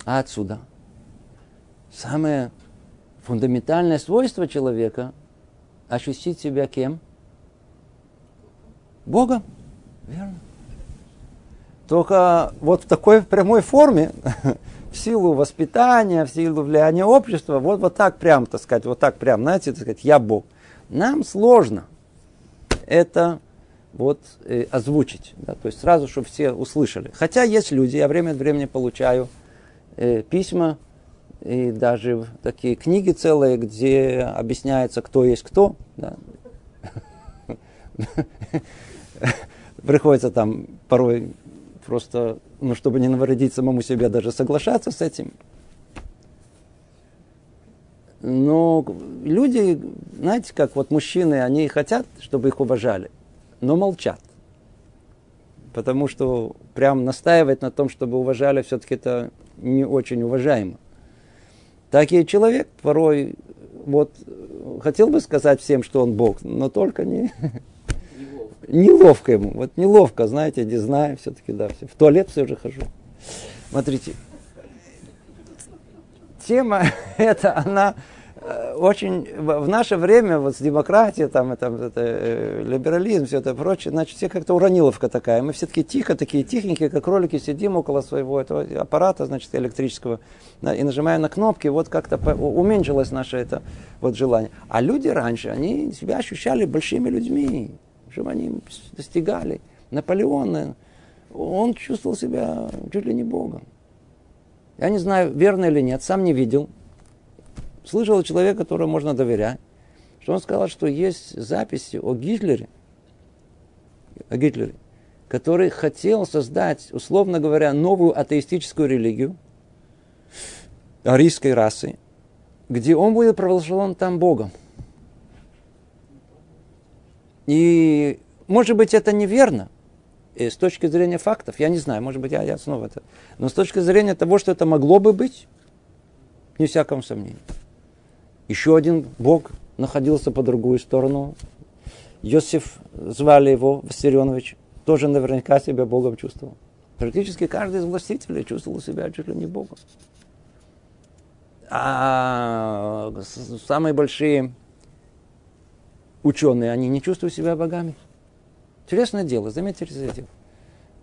[0.05, 0.61] А отсюда
[1.91, 2.51] самое
[3.23, 5.13] фундаментальное свойство человека–
[5.89, 7.01] ощутить себя кем?
[9.07, 9.43] Богом.
[10.07, 10.35] Верно.
[11.89, 14.13] Только вот в такой прямой форме,
[14.99, 19.43] силу воспитания, в силу влияния общества, вот, вот так прям, так сказать, вот так прям,
[19.43, 20.45] знаете, так сказать, я Бог.
[20.89, 21.85] Нам сложно
[22.87, 23.41] это
[23.93, 27.11] вот э, озвучить, да, то есть сразу, чтобы все услышали.
[27.15, 29.29] Хотя есть люди, я время от времени получаю
[29.97, 30.79] э, письма
[31.41, 35.77] и даже такие книги целые, где объясняется, кто есть кто.
[35.97, 36.17] Да.
[39.87, 41.33] Приходится там порой
[41.89, 45.33] просто, ну, чтобы не навредить самому себе, даже соглашаться с этим.
[48.21, 48.85] Но
[49.25, 49.81] люди,
[50.15, 53.11] знаете, как вот мужчины, они хотят, чтобы их уважали,
[53.63, 54.21] но молчат.
[55.73, 60.77] Потому что прям настаивать на том, чтобы уважали, все-таки это не очень уважаемо.
[61.91, 63.35] Так и человек порой
[63.87, 64.13] вот
[64.83, 67.33] хотел бы сказать всем, что он Бог, но только не,
[68.69, 69.51] неловко ему.
[69.55, 71.87] Вот неловко, знаете, не знаю, все-таки, да, все.
[71.87, 72.83] В туалет все же хожу.
[73.71, 74.13] Смотрите,
[76.47, 76.83] тема
[77.19, 77.95] эта, она
[78.41, 83.55] э, очень в наше время вот с демократией, там, это, это, э, либерализм, все это
[83.55, 85.43] прочее, значит, все как-то урониловка такая.
[85.43, 90.21] Мы все-таки тихо, такие тихенькие, как кролики, сидим около своего этого аппарата, значит, электрического,
[90.63, 93.63] и нажимаем на кнопки, вот как-то уменьшилось наше это
[94.01, 94.51] вот желание.
[94.69, 97.79] А люди раньше, они себя ощущали большими людьми
[98.19, 98.51] чтобы они
[98.97, 99.61] достигали.
[99.93, 100.75] Наполеон,
[101.33, 103.63] он чувствовал себя чуть ли не Богом.
[104.77, 106.69] Я не знаю, верно или нет, сам не видел.
[107.85, 109.61] Слышал человека, которому можно доверять,
[110.21, 112.69] что он сказал, что есть записи о Гитлере,
[114.29, 114.75] о Гитлере,
[115.29, 119.37] который хотел создать, условно говоря, новую атеистическую религию
[121.05, 121.99] арийской расы,
[122.69, 124.51] где он будет провозглашен там Богом.
[127.49, 129.71] И, может быть, это неверно.
[130.35, 133.03] И с точки зрения фактов, я не знаю, может быть, я, я снова это.
[133.39, 135.49] Но с точки зрения того, что это могло бы быть,
[136.59, 137.39] не всяком сомнении.
[138.49, 141.37] Еще один Бог находился по другую сторону.
[142.21, 146.55] Йосиф, звали его Виссарионович, тоже наверняка себя Богом чувствовал.
[146.99, 149.79] Практически каждый из властителей чувствовал себя чуть ли не Богом.
[151.71, 153.11] А
[153.67, 154.53] самые большие
[156.23, 157.95] ученые, они не чувствуют себя богами.
[158.87, 160.27] Интересное дело, заметьте этим.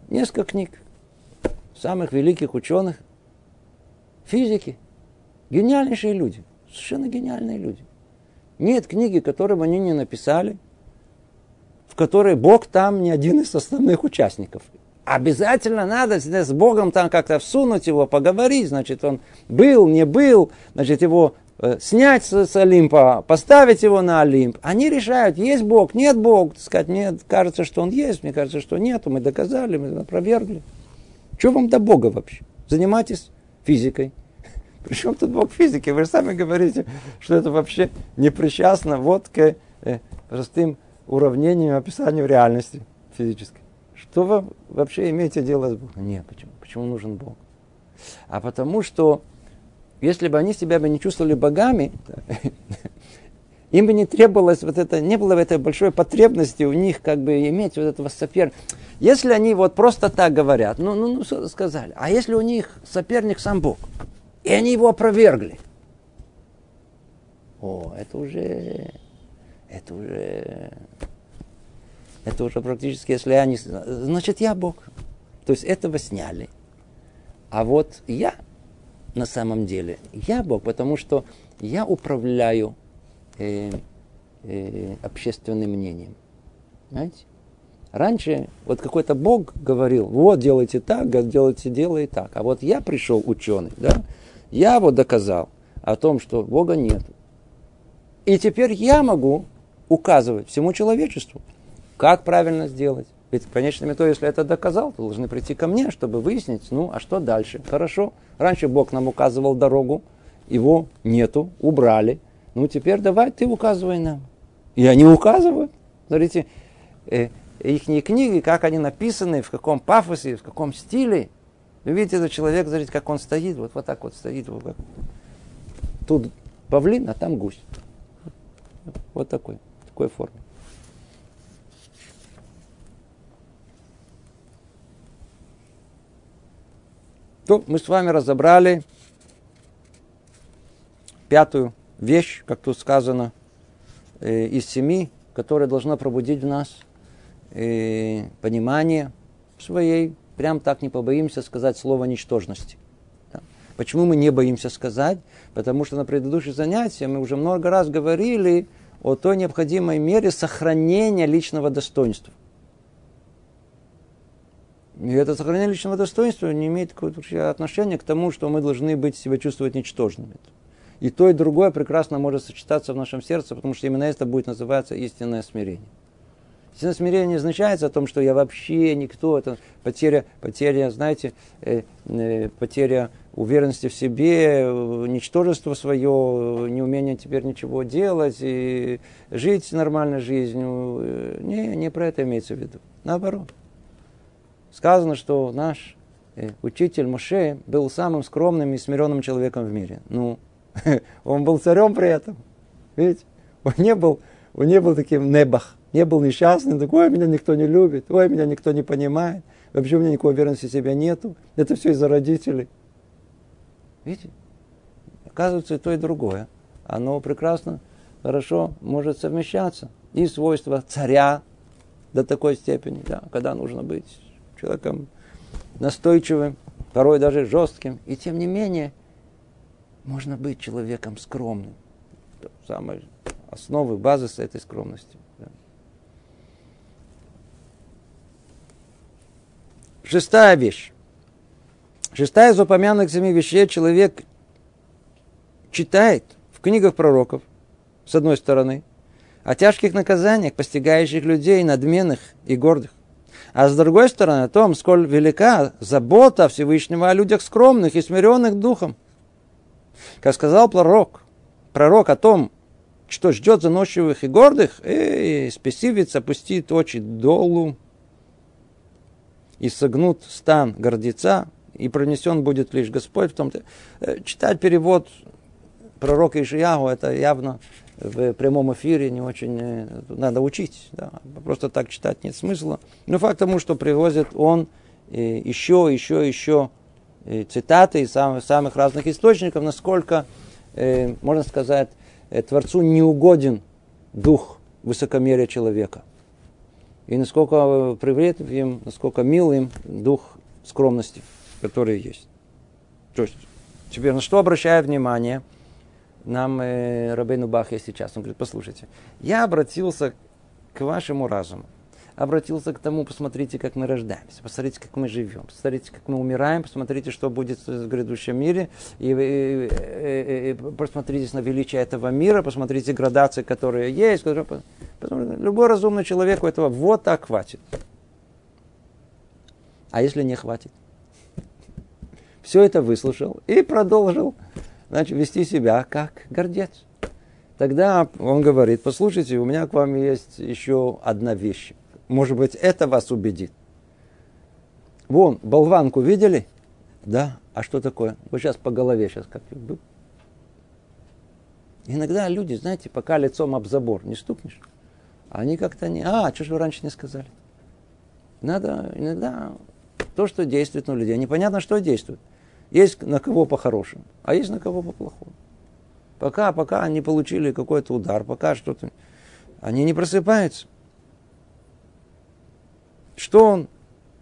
[0.10, 0.82] Несколько книг
[1.76, 2.98] самых великих ученых,
[4.26, 4.78] физики,
[5.50, 7.84] гениальнейшие люди, совершенно гениальные люди.
[8.58, 10.58] Нет книги, которую они не написали,
[11.88, 14.64] в которой Бог там не один из основных участников.
[15.04, 21.04] Обязательно надо с Богом там как-то всунуть его, поговорить, значит, он был, не был, значит,
[21.04, 21.36] его
[21.80, 24.58] снять с, Олимпа, поставить его на Олимп.
[24.62, 26.58] Они решают, есть Бог, нет Бог.
[26.58, 29.06] Сказать, мне кажется, что он есть, мне кажется, что нет.
[29.06, 30.62] Мы доказали, мы опровергли.
[31.38, 32.44] Что вам до Бога вообще?
[32.68, 33.32] Занимайтесь
[33.64, 34.12] физикой.
[34.84, 35.90] Причем тут Бог физики?
[35.90, 36.86] Вы же сами говорите,
[37.20, 42.82] что это вообще не причастно вот к э, простым уравнениям, описанию реальности
[43.18, 43.62] физической.
[43.94, 46.06] Что вы вообще имеете дело с Богом?
[46.06, 46.52] Нет, почему?
[46.60, 47.36] Почему нужен Бог?
[48.28, 49.22] А потому что
[50.06, 51.92] если бы они себя бы не чувствовали богами,
[53.72, 57.50] Им бы не требовалось вот это, не было этой большой потребности у них как бы
[57.50, 58.56] иметь вот этого соперника.
[59.02, 63.40] Если они вот просто так говорят, ну, ну, ну, сказали, а если у них соперник
[63.40, 63.78] сам Бог,
[64.46, 65.60] и они его опровергли,
[67.60, 68.94] о, это уже,
[69.68, 70.72] это уже,
[72.24, 74.78] это уже практически, если они, значит, я Бог.
[75.46, 76.50] То есть этого сняли.
[77.50, 78.36] А вот я
[79.16, 81.26] на самом деле, я Бог, потому что
[81.62, 82.76] я управляю
[83.38, 83.72] э,
[84.44, 86.16] э, общественным мнением.
[86.92, 87.26] Знаете?
[87.92, 92.32] Раньше вот какой-то Бог говорил, вот делайте так, делайте, делай так.
[92.34, 94.04] А вот я пришел ученый, да,
[94.52, 95.48] я вот доказал
[95.82, 97.02] о том, что Бога нет.
[98.26, 99.46] И теперь я могу
[99.88, 101.42] указывать всему человечеству,
[101.96, 103.08] как правильно сделать.
[103.36, 106.92] Ведь в конечном итоге, если это доказал, то должны прийти ко мне, чтобы выяснить, ну,
[106.94, 107.62] а что дальше?
[107.70, 110.04] Хорошо, раньше Бог нам указывал дорогу,
[110.48, 112.20] его нету, убрали.
[112.54, 114.22] Ну, теперь давай ты указывай нам.
[114.76, 115.70] И они указывают.
[116.08, 116.46] Смотрите,
[117.08, 117.28] э,
[117.60, 121.28] их книги, как они написаны, в каком пафосе, в каком стиле.
[121.84, 124.48] Вы видите, этот человек, смотрите, как он стоит, вот, вот так вот стоит.
[124.48, 124.78] Вот как.
[126.08, 126.32] Тут
[126.70, 127.60] павлин, а там гусь.
[129.14, 130.45] Вот такой, такой формы.
[137.48, 138.82] То мы с вами разобрали
[141.30, 143.32] пятую вещь, как тут сказано,
[144.20, 146.78] э, из семи, которая должна пробудить в нас
[147.52, 149.12] э, понимание
[149.60, 152.78] своей, прям так не побоимся сказать слово ничтожности.
[153.32, 153.42] Да.
[153.78, 155.20] Почему мы не боимся сказать?
[155.54, 158.68] Потому что на предыдущих занятиях мы уже много раз говорили
[159.04, 162.34] о той необходимой мере сохранения личного достоинства.
[165.02, 169.18] И это сохранение личного достоинства не имеет какого-то отношения к тому, что мы должны быть
[169.18, 170.36] себя чувствовать ничтожными.
[171.02, 174.48] И то, и другое прекрасно может сочетаться в нашем сердце, потому что именно это будет
[174.48, 175.90] называться истинное смирение.
[176.74, 179.38] Истинное смирение не означает о том, что я вообще никто.
[179.38, 184.64] Это потеря, потеря знаете, э, э, потеря уверенности в себе,
[185.08, 191.38] ничтожество свое, неумение теперь ничего делать и жить нормальной жизнью.
[191.42, 192.80] Не, не про это имеется в виду.
[193.04, 193.54] Наоборот
[194.76, 195.96] сказано, что наш
[196.36, 200.02] э, учитель Моше был самым скромным и смиренным человеком в мире.
[200.10, 200.38] Ну,
[201.24, 202.36] он был царем при этом.
[202.98, 203.26] Видите?
[203.64, 204.20] Он не был,
[204.54, 208.30] он не был таким небах, не был несчастным, такой, ой, меня никто не любит, ой,
[208.30, 211.36] меня никто не понимает, вообще у меня никакой уверенности в себе нету.
[211.56, 212.68] Это все из-за родителей.
[214.04, 214.30] Видите?
[215.26, 216.48] Оказывается, и то, и другое.
[216.86, 217.80] Оно прекрасно,
[218.22, 219.90] хорошо может совмещаться.
[220.14, 221.42] И свойства царя
[222.14, 224.22] до такой степени, да, когда нужно быть
[224.60, 225.08] человеком
[225.80, 226.56] настойчивым,
[226.94, 228.00] порой даже жестким.
[228.06, 228.94] И тем не менее,
[230.04, 231.74] можно быть человеком скромным.
[232.68, 233.02] Самая
[233.50, 235.18] основа, базис этой скромности.
[240.04, 240.92] Шестая вещь.
[242.14, 244.24] Шестая из упомянутых семи вещей человек
[245.72, 247.42] читает в книгах пророков,
[248.06, 248.84] с одной стороны,
[249.44, 252.92] о тяжких наказаниях, постигающих людей надменных и гордых.
[253.56, 258.56] А с другой стороны, о том, сколь велика забота Всевышнего о людях скромных и смиренных
[258.60, 258.98] духом.
[260.20, 261.22] Как сказал пророк,
[261.72, 262.52] пророк о том,
[263.08, 267.78] что ждет заносчивых и гордых, эй, спесивец опустит очи долу,
[269.60, 273.32] и согнут стан гордеца, и пронесен будет лишь Господь.
[273.32, 273.64] В том-то.
[274.02, 275.08] Э, читать перевод
[276.02, 277.62] пророка Ишиягу, это явно
[277.98, 280.90] в прямом эфире не очень э, надо учить.
[280.92, 281.12] Да.
[281.44, 282.80] Просто так читать нет смысла.
[283.06, 284.68] Но факт тому, что привозит он
[285.12, 286.70] э, еще, еще, еще
[287.26, 290.26] э, цитаты из самых, самых разных источников, насколько,
[291.22, 291.88] можно сказать,
[292.50, 293.62] Творцу не угоден
[294.12, 296.04] дух высокомерия человека.
[297.08, 301.22] И насколько привет им, насколько мил им дух скромности,
[301.62, 302.28] который есть.
[303.16, 303.36] То есть,
[303.90, 305.42] теперь на что обращаю внимание–
[306.26, 308.14] нам э, Рабейну Бахе сейчас.
[308.16, 308.88] Он говорит, послушайте,
[309.22, 310.14] я обратился
[310.74, 311.66] к вашему разуму.
[312.16, 316.64] Обратился к тому, посмотрите, как мы рождаемся, посмотрите, как мы живем, посмотрите, как мы умираем,
[316.64, 318.70] посмотрите, что будет в грядущем мире,
[319.00, 324.24] и, и, и, и посмотрите на величие этого мира, посмотрите градации, которые есть.
[324.24, 324.46] Которые,
[325.02, 327.60] любой разумный человек у этого вот так хватит.
[329.92, 330.72] А если не хватит?
[332.42, 334.36] Все это выслушал и продолжил
[334.96, 336.86] значит, вести себя как гордец.
[337.58, 341.74] Тогда он говорит, послушайте, у меня к вам есть еще одна вещь.
[342.08, 343.52] Может быть, это вас убедит.
[345.10, 346.48] Вон, болванку видели?
[347.04, 347.40] Да.
[347.54, 348.16] А что такое?
[348.32, 349.42] Вот сейчас по голове сейчас как
[351.88, 354.62] Иногда люди, знаете, пока лицом об забор не стукнешь,
[355.30, 356.04] они как-то не...
[356.04, 357.28] А, что же вы раньше не сказали?
[358.42, 359.52] Надо иногда
[360.16, 361.18] то, что действует на людей.
[361.18, 362.20] Непонятно, что действует.
[362.76, 365.32] Есть на кого по-хорошему, а есть на кого по-плохому.
[366.20, 368.92] Пока, пока они получили какой-то удар, пока что-то...
[369.62, 370.68] Они не просыпаются.
[373.16, 373.68] Что он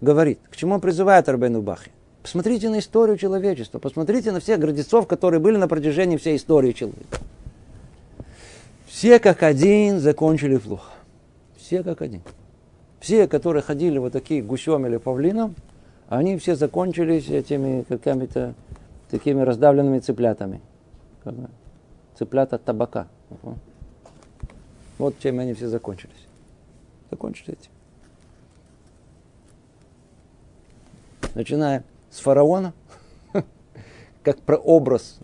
[0.02, 0.40] говорит?
[0.52, 1.90] К чему он призывает Арбену Бахи?
[2.22, 7.18] Посмотрите на историю человечества, посмотрите на всех гордецов, которые были на протяжении всей истории человека.
[8.86, 10.92] Все как один закончили плохо.
[11.58, 12.22] Все как один.
[13.00, 15.56] Все, которые ходили вот такие гусем или павлином,
[16.10, 18.54] они все закончились этими какими-то
[19.10, 20.60] такими раздавленными цыплятами.
[22.18, 23.08] Цыплята табака.
[24.98, 26.28] Вот чем они все закончились.
[27.12, 27.72] Закончились этим.
[31.36, 32.74] Начиная с фараона,
[34.24, 35.20] как прообраз.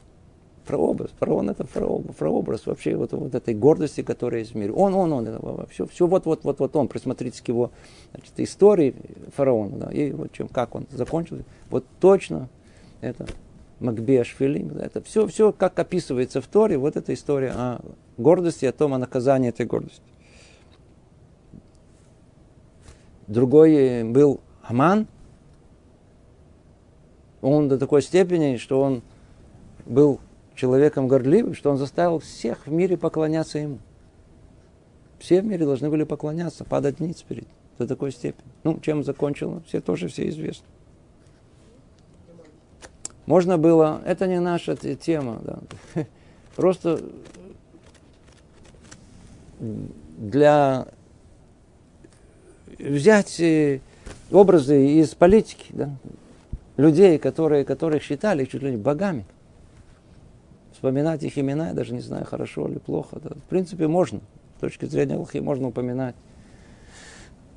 [0.70, 1.10] Прообраз.
[1.20, 4.72] Фараон это прообраз, прообраз вообще вот, вот этой гордости, которая есть в мире.
[4.72, 6.88] Он, он, он, все, все вот, вот, вот, вот он.
[6.88, 7.72] Присмотрите к его
[8.14, 8.94] значит, истории
[9.36, 9.78] фараона.
[9.78, 11.40] Да, и вот чем, как он закончил.
[11.72, 12.50] Вот точно
[13.02, 13.26] это
[13.80, 14.78] Макбея Шфилим.
[14.78, 17.82] Это все, все, как описывается в Торе, вот эта история о
[18.20, 20.04] гордости, о том, о наказании этой гордости.
[23.26, 25.08] Другой был Аман,
[27.42, 29.02] он до такой степени, что он
[29.88, 30.20] был
[30.60, 33.80] человеком гордливым, что он заставил всех в мире поклоняться ему.
[35.18, 37.48] Все в мире должны были поклоняться, падать ниц перед
[37.78, 38.52] до такой степени.
[38.66, 40.66] Ну, чем закончило, все тоже все известно.
[43.26, 45.60] Можно было, это не наша тема, да.
[46.58, 47.00] просто
[49.60, 50.88] для
[52.78, 53.80] взять э,
[54.30, 55.90] образы из политики, да,
[56.76, 59.26] людей, которые, которых считали чуть ли не богами.
[60.80, 63.20] Вспоминать их имена, я даже не знаю, хорошо или плохо.
[63.22, 63.32] Да.
[63.32, 64.22] В принципе, можно.
[64.56, 66.16] С точки зрения Аллахи можно упоминать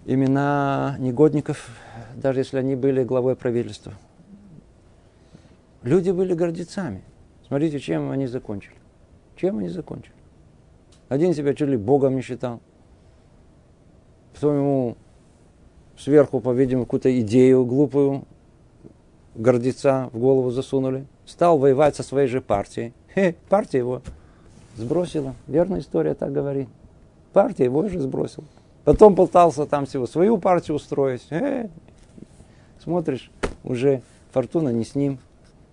[0.06, 1.70] имена негодников,
[2.16, 3.92] даже если они были главой правительства.
[5.84, 7.04] Люди были гордецами.
[7.46, 8.74] Смотрите, чем они закончили.
[9.36, 10.16] Чем они закончили.
[11.08, 12.60] Один себя чуть ли Богом не считал.
[14.34, 14.96] Потом ему
[15.96, 18.24] сверху, по-видимому, какую-то идею глупую
[19.36, 22.92] гордеца в голову засунули, стал воевать со своей же партией.
[23.48, 24.02] Партия его
[24.76, 25.34] сбросила.
[25.46, 26.68] Верная история так говорит.
[27.32, 28.44] Партия его же сбросила.
[28.84, 31.26] Потом пытался там всего свою партию устроить.
[31.30, 31.68] Э,
[32.82, 33.30] смотришь,
[33.64, 34.02] уже
[34.32, 35.18] фортуна не с ним.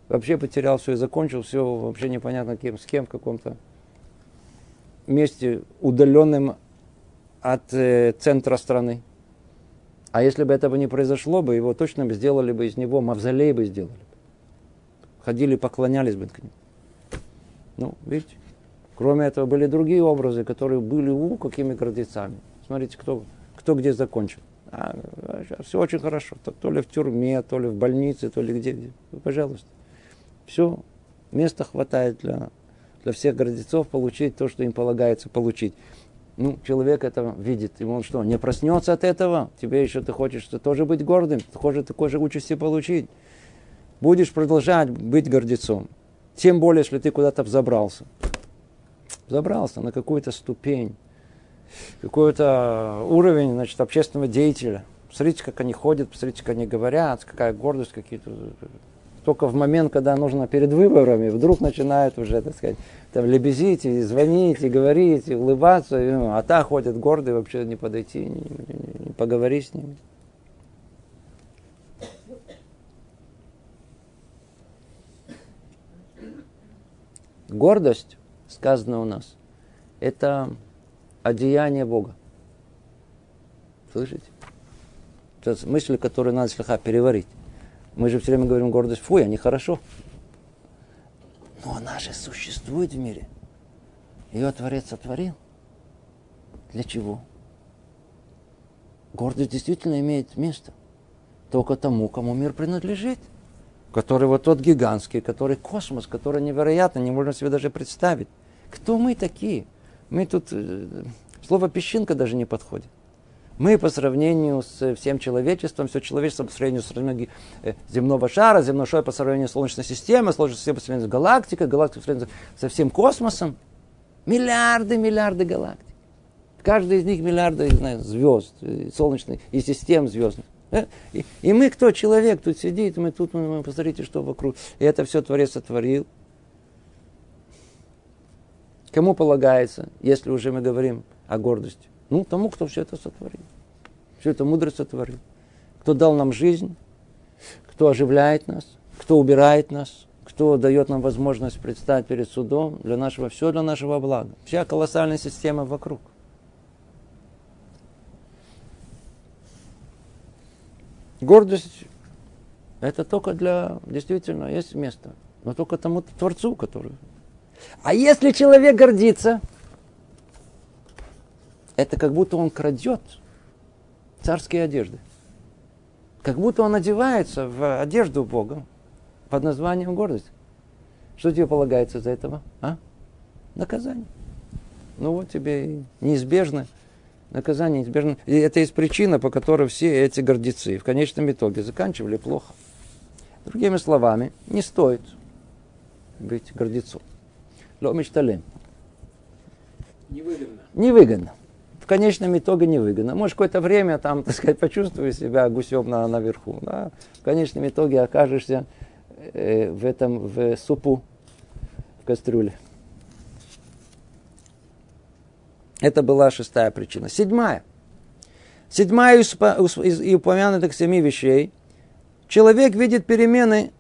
[0.07, 3.57] Вообще потерял все и закончил все вообще непонятно кем, с кем в каком-то
[5.07, 6.55] месте, удаленным
[7.41, 9.01] от э, центра страны.
[10.11, 13.53] А если бы этого не произошло бы, его точно бы сделали бы из него, мавзолей
[13.53, 13.93] бы сделали.
[15.23, 16.51] Ходили, поклонялись бы к нему.
[17.79, 18.35] Ну, видите,
[18.95, 22.37] кроме этого были другие образы, которые были у какими гордецами.
[22.67, 23.23] Смотрите, кто,
[23.55, 24.41] кто где закончил.
[24.71, 24.99] А,
[25.63, 26.35] все очень хорошо.
[26.43, 28.73] То, то ли в тюрьме, то ли в больнице, то ли где.
[28.73, 28.91] где.
[29.23, 29.67] Пожалуйста.
[30.45, 30.79] Все,
[31.31, 32.49] места хватает для,
[33.03, 35.73] для всех гордецов получить то, что им полагается получить
[36.35, 39.51] ну, человек это видит, и он что, не проснется от этого?
[39.61, 43.09] Тебе еще ты хочешь ты тоже быть гордым, ты хочешь такой же участи получить.
[43.99, 45.89] Будешь продолжать быть гордецом.
[46.39, 48.05] Тем более, если ты куда-то взобрался.
[49.27, 50.95] Забрался на какую-то ступень,
[52.01, 54.85] какой-то уровень значит, общественного деятеля.
[55.09, 58.31] Посмотрите, как они ходят, посмотрите, как они говорят, какая гордость, какие-то
[59.25, 62.77] только в момент, когда нужно перед выборами, вдруг начинают уже, так сказать,
[63.11, 67.65] там лебезить, и звонить, и говорить, и улыбаться, и, ну, а та ходят гордые, вообще
[67.65, 69.97] не подойти, не, не, не поговорить с ними.
[77.49, 79.35] Гордость, сказано у нас,
[79.99, 80.55] это
[81.23, 82.15] одеяние Бога.
[83.91, 84.23] Слышите?
[85.41, 87.27] Это мысль, которую надо слегка переварить.
[87.95, 89.79] Мы же все время говорим гордость, фу, они хорошо.
[91.65, 93.27] Но она же существует в мире.
[94.31, 95.33] Ее Творец сотворил.
[96.71, 97.21] Для чего?
[99.13, 100.71] Гордость действительно имеет место.
[101.51, 103.19] Только тому, кому мир принадлежит.
[103.91, 108.27] Который вот тот гигантский, который космос, который невероятно, не можно себе даже представить.
[108.69, 109.65] Кто мы такие?
[110.09, 110.49] Мы тут...
[110.51, 111.03] Э,
[111.47, 112.87] слово песчинка даже не подходит.
[113.59, 116.91] Мы по сравнению с всем человечеством, все человечество по сравнению с
[117.63, 121.11] э, земного шара, земной шар по сравнению с Солнечной системой, Солнечной системой по сравнению с
[121.11, 123.57] галактикой, галактика по сравнению со всем космосом.
[124.25, 125.85] Миллиарды, миллиарды галактик.
[126.61, 130.45] Каждый из них миллиарды не знаю, звезд, э, солнечных и систем звездных.
[130.71, 130.85] Э,
[131.41, 131.91] и, мы кто?
[131.91, 134.55] Человек тут сидит, мы тут, мы, посмотрите, что вокруг.
[134.79, 136.05] И это все Творец сотворил.
[138.91, 141.87] Кому полагается, если уже мы говорим о гордости?
[142.09, 143.41] Ну, тому, кто все это сотворил.
[144.19, 145.19] Все это мудро сотворил.
[145.81, 146.75] Кто дал нам жизнь,
[147.67, 148.65] кто оживляет нас,
[148.97, 153.99] кто убирает нас, кто дает нам возможность предстать перед судом для нашего, все для нашего
[153.99, 154.31] блага.
[154.45, 156.01] Вся колоссальная система вокруг.
[161.21, 161.85] Гордость–
[162.81, 165.13] это только для, действительно, есть место,
[165.43, 166.93] но только тому Творцу, который...
[167.83, 169.41] А если человек гордится,
[171.75, 173.01] это как будто он крадет
[174.21, 174.97] царские одежды.
[176.21, 178.63] Как будто он одевается в одежду Бога
[179.29, 180.31] под названием гордость.
[181.17, 182.41] Что тебе полагается за этого?
[182.61, 182.77] А?
[183.55, 184.05] Наказание.
[184.97, 186.65] Ну вот тебе неизбежно
[187.31, 188.17] наказание неизбежно.
[188.25, 192.53] И это есть причина, по которой все эти гордецы в конечном итоге заканчивали плохо.
[193.45, 195.01] Другими словами, не стоит
[196.19, 197.01] быть гордецом.
[197.81, 198.43] Ломишталем.
[200.09, 200.57] Невыгодно.
[200.73, 201.33] Невыгодно.
[201.79, 203.15] В конечном итоге невыгодно.
[203.15, 206.59] Может, какое-то время там, так сказать, почувствуешь себя гусем на, наверху.
[206.61, 206.91] Да?
[207.19, 208.65] В конечном итоге окажешься
[209.33, 211.01] э, в этом, в супу,
[212.01, 212.53] в кастрюле.
[215.81, 217.09] Это была шестая причина.
[217.09, 217.63] Седьмая.
[218.69, 221.51] Седьмая из упомянутых семи вещей.
[222.27, 223.71] Человек видит перемены,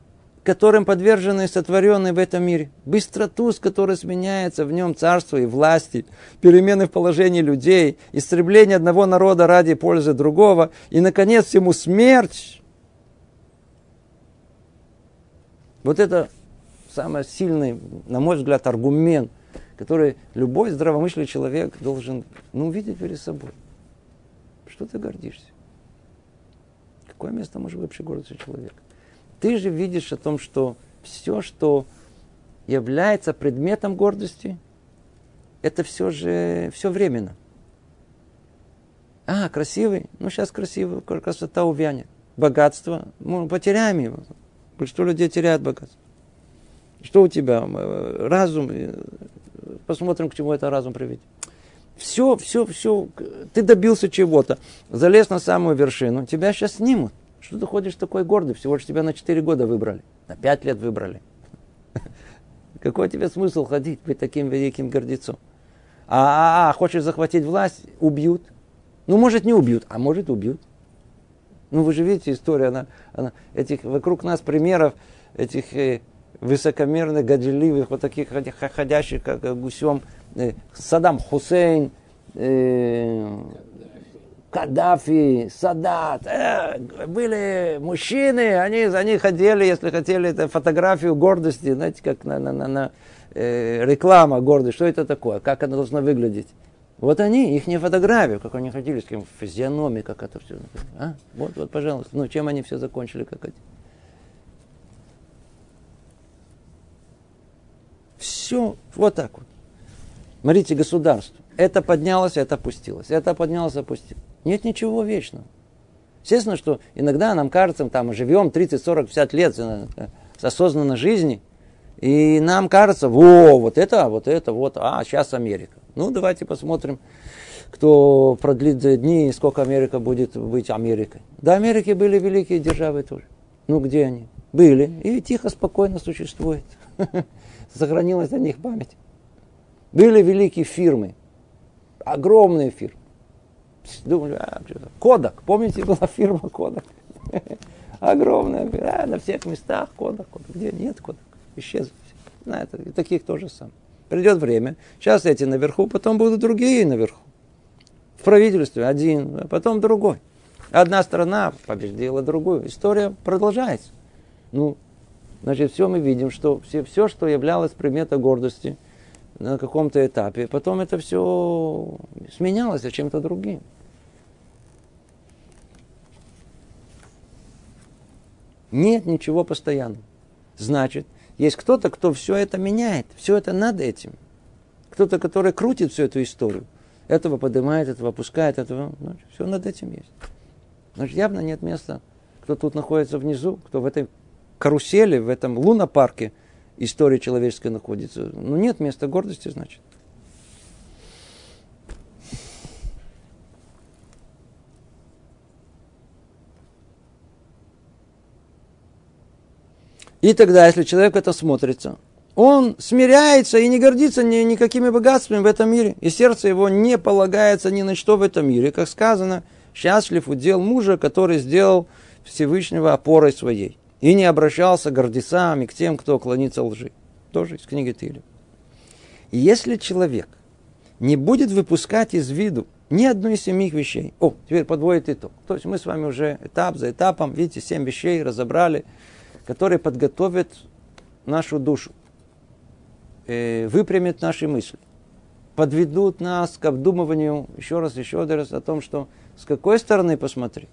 [0.43, 2.71] которым подвержены сотворенные в этом мире.
[2.85, 6.05] Быстроту, с которой сменяется в нем царство и власти,
[6.41, 12.61] перемены в положении людей, истребление одного народа ради пользы другого, и, наконец, ему смерть.
[15.83, 16.29] Вот это
[16.91, 19.31] самый сильный, на мой взгляд, аргумент
[19.79, 23.51] который любой здравомыслящий человек должен ну, увидеть перед собой.
[24.67, 25.45] Что ты гордишься?
[27.07, 28.73] Какое место может вообще гордиться человек?
[29.39, 31.85] Ты же видишь о том, что все, что
[32.67, 34.57] является предметом гордости,
[35.61, 37.37] это все же все временно.
[39.27, 42.07] А, красивый, ну сейчас красивый, красота увянет.
[42.35, 44.23] Богатство, мы потеряем его.
[44.77, 46.01] Большинство людей теряют богатство.
[47.01, 47.65] Что у тебя?
[48.27, 48.69] Разум,
[49.85, 51.21] посмотрим, к чему это разум приведет.
[51.97, 53.09] Все, все, все,
[53.53, 54.57] ты добился чего-то,
[54.89, 57.11] залез на самую вершину, тебя сейчас снимут.
[57.41, 58.55] Что ты ходишь такой гордый?
[58.55, 61.21] Всего лишь тебя на 4 года выбрали, на 5 лет выбрали.
[62.79, 65.37] Какой тебе смысл ходить, быть таким великим гордецом?
[66.07, 68.43] А, а, а хочешь захватить власть, убьют.
[69.07, 70.61] Ну, может, не убьют, а может, убьют.
[71.71, 74.93] Ну, вы же видите, история, она, она, этих, вокруг нас примеров
[75.35, 76.01] этих э,
[76.39, 78.29] высокомерных, горделивых, вот таких
[78.75, 80.01] ходящих, как гусем,
[80.35, 81.91] э, Саддам Хусейн,
[82.35, 83.39] э,
[84.49, 92.23] Каддафи, Садат, э, были мужчины, они, они ходили, если хотели, это фотографию гордости, знаете, как
[92.23, 92.91] на, на, на, на
[93.35, 96.47] э, реклама гордости, что это такое, как она должна выглядеть.
[96.97, 100.57] Вот они, их не фотографию, как они ходили, с кем физиономией, как это все.
[100.97, 101.13] А?
[101.35, 102.17] Вот, вот, пожалуйста.
[102.17, 103.55] Ну, чем они все закончили, как эти.
[108.49, 109.45] Все вот так вот.
[110.41, 111.37] Смотрите, государство.
[111.55, 113.11] Это поднялось, это опустилось.
[113.11, 114.23] Это поднялось, опустилось.
[114.43, 115.45] Нет ничего вечного.
[116.23, 121.43] Естественно, что иногда нам кажется, там живем 30, 40, 50 лет с осознанной жизни,
[122.01, 125.77] и нам кажется, во, вот это, вот это, вот, а, сейчас Америка.
[125.93, 126.97] Ну, давайте посмотрим,
[127.69, 131.21] кто продлит дни, сколько Америка будет быть Америкой.
[131.37, 133.25] Да, Америки были великие державы тоже.
[133.67, 134.27] Ну, где они?
[134.53, 134.89] Были.
[135.03, 136.63] И тихо, спокойно существует.
[137.73, 138.95] сохранилась о них память.
[139.91, 141.15] Были великие фирмы,
[142.05, 142.99] огромные фирмы.
[144.05, 146.83] Думали, а, что Кодак, помните, была фирма Кодак?
[147.99, 150.49] Огромная, а, на всех местах Кодак, Кодак.
[150.49, 151.23] Где нет Кодак?
[151.55, 151.91] Исчез.
[152.45, 153.71] На это, и таких тоже сам.
[154.09, 157.21] Придет время, сейчас эти наверху, потом будут другие наверху.
[158.17, 160.19] В правительстве один, а потом другой.
[160.71, 162.67] Одна страна победила другую.
[162.67, 163.89] История продолжается.
[164.51, 164.77] Ну,
[165.41, 168.77] Значит, все мы видим, что все, все, что являлось предметом гордости
[169.39, 171.97] на каком-то этапе, потом это все
[172.35, 173.61] сменялось чем-то другим.
[178.71, 180.03] Нет ничего постоянного.
[180.57, 184.11] Значит, есть кто-то, кто все это меняет, все это над этим.
[184.89, 186.65] Кто-то, который крутит всю эту историю.
[187.07, 188.91] Этого поднимает, этого опускает, этого...
[188.99, 190.11] Значит, все над этим есть.
[190.95, 192.01] Значит, явно нет места,
[192.41, 194.07] кто тут находится внизу, кто в этой
[194.59, 196.31] карусели, в этом лунопарке
[196.77, 198.29] история человеческая находится.
[198.31, 199.79] Ну, нет места гордости, значит.
[210.21, 211.97] И тогда, если человек это смотрится,
[212.35, 215.95] он смиряется и не гордится ни, никакими богатствами в этом мире.
[216.01, 218.71] И сердце его не полагается ни на что в этом мире.
[218.71, 219.43] Как сказано,
[219.73, 221.87] счастлив удел мужа, который сделал
[222.25, 223.77] Всевышнего опорой своей.
[224.01, 226.91] И не обращался к гордецам к тем, кто клонится лжи.
[227.31, 228.21] Тоже из книги Тили.
[229.31, 230.27] И если человек
[230.99, 234.13] не будет выпускать из виду ни одной из семи вещей.
[234.19, 235.31] О, теперь подводит итог.
[235.47, 238.83] То есть мы с вами уже этап за этапом, видите, семь вещей разобрали,
[239.45, 240.49] которые подготовят
[241.25, 241.91] нашу душу
[243.27, 244.79] э, выпрямят наши мысли,
[245.55, 250.69] подведут нас к обдумыванию еще раз, еще раз о том, что с какой стороны посмотреть.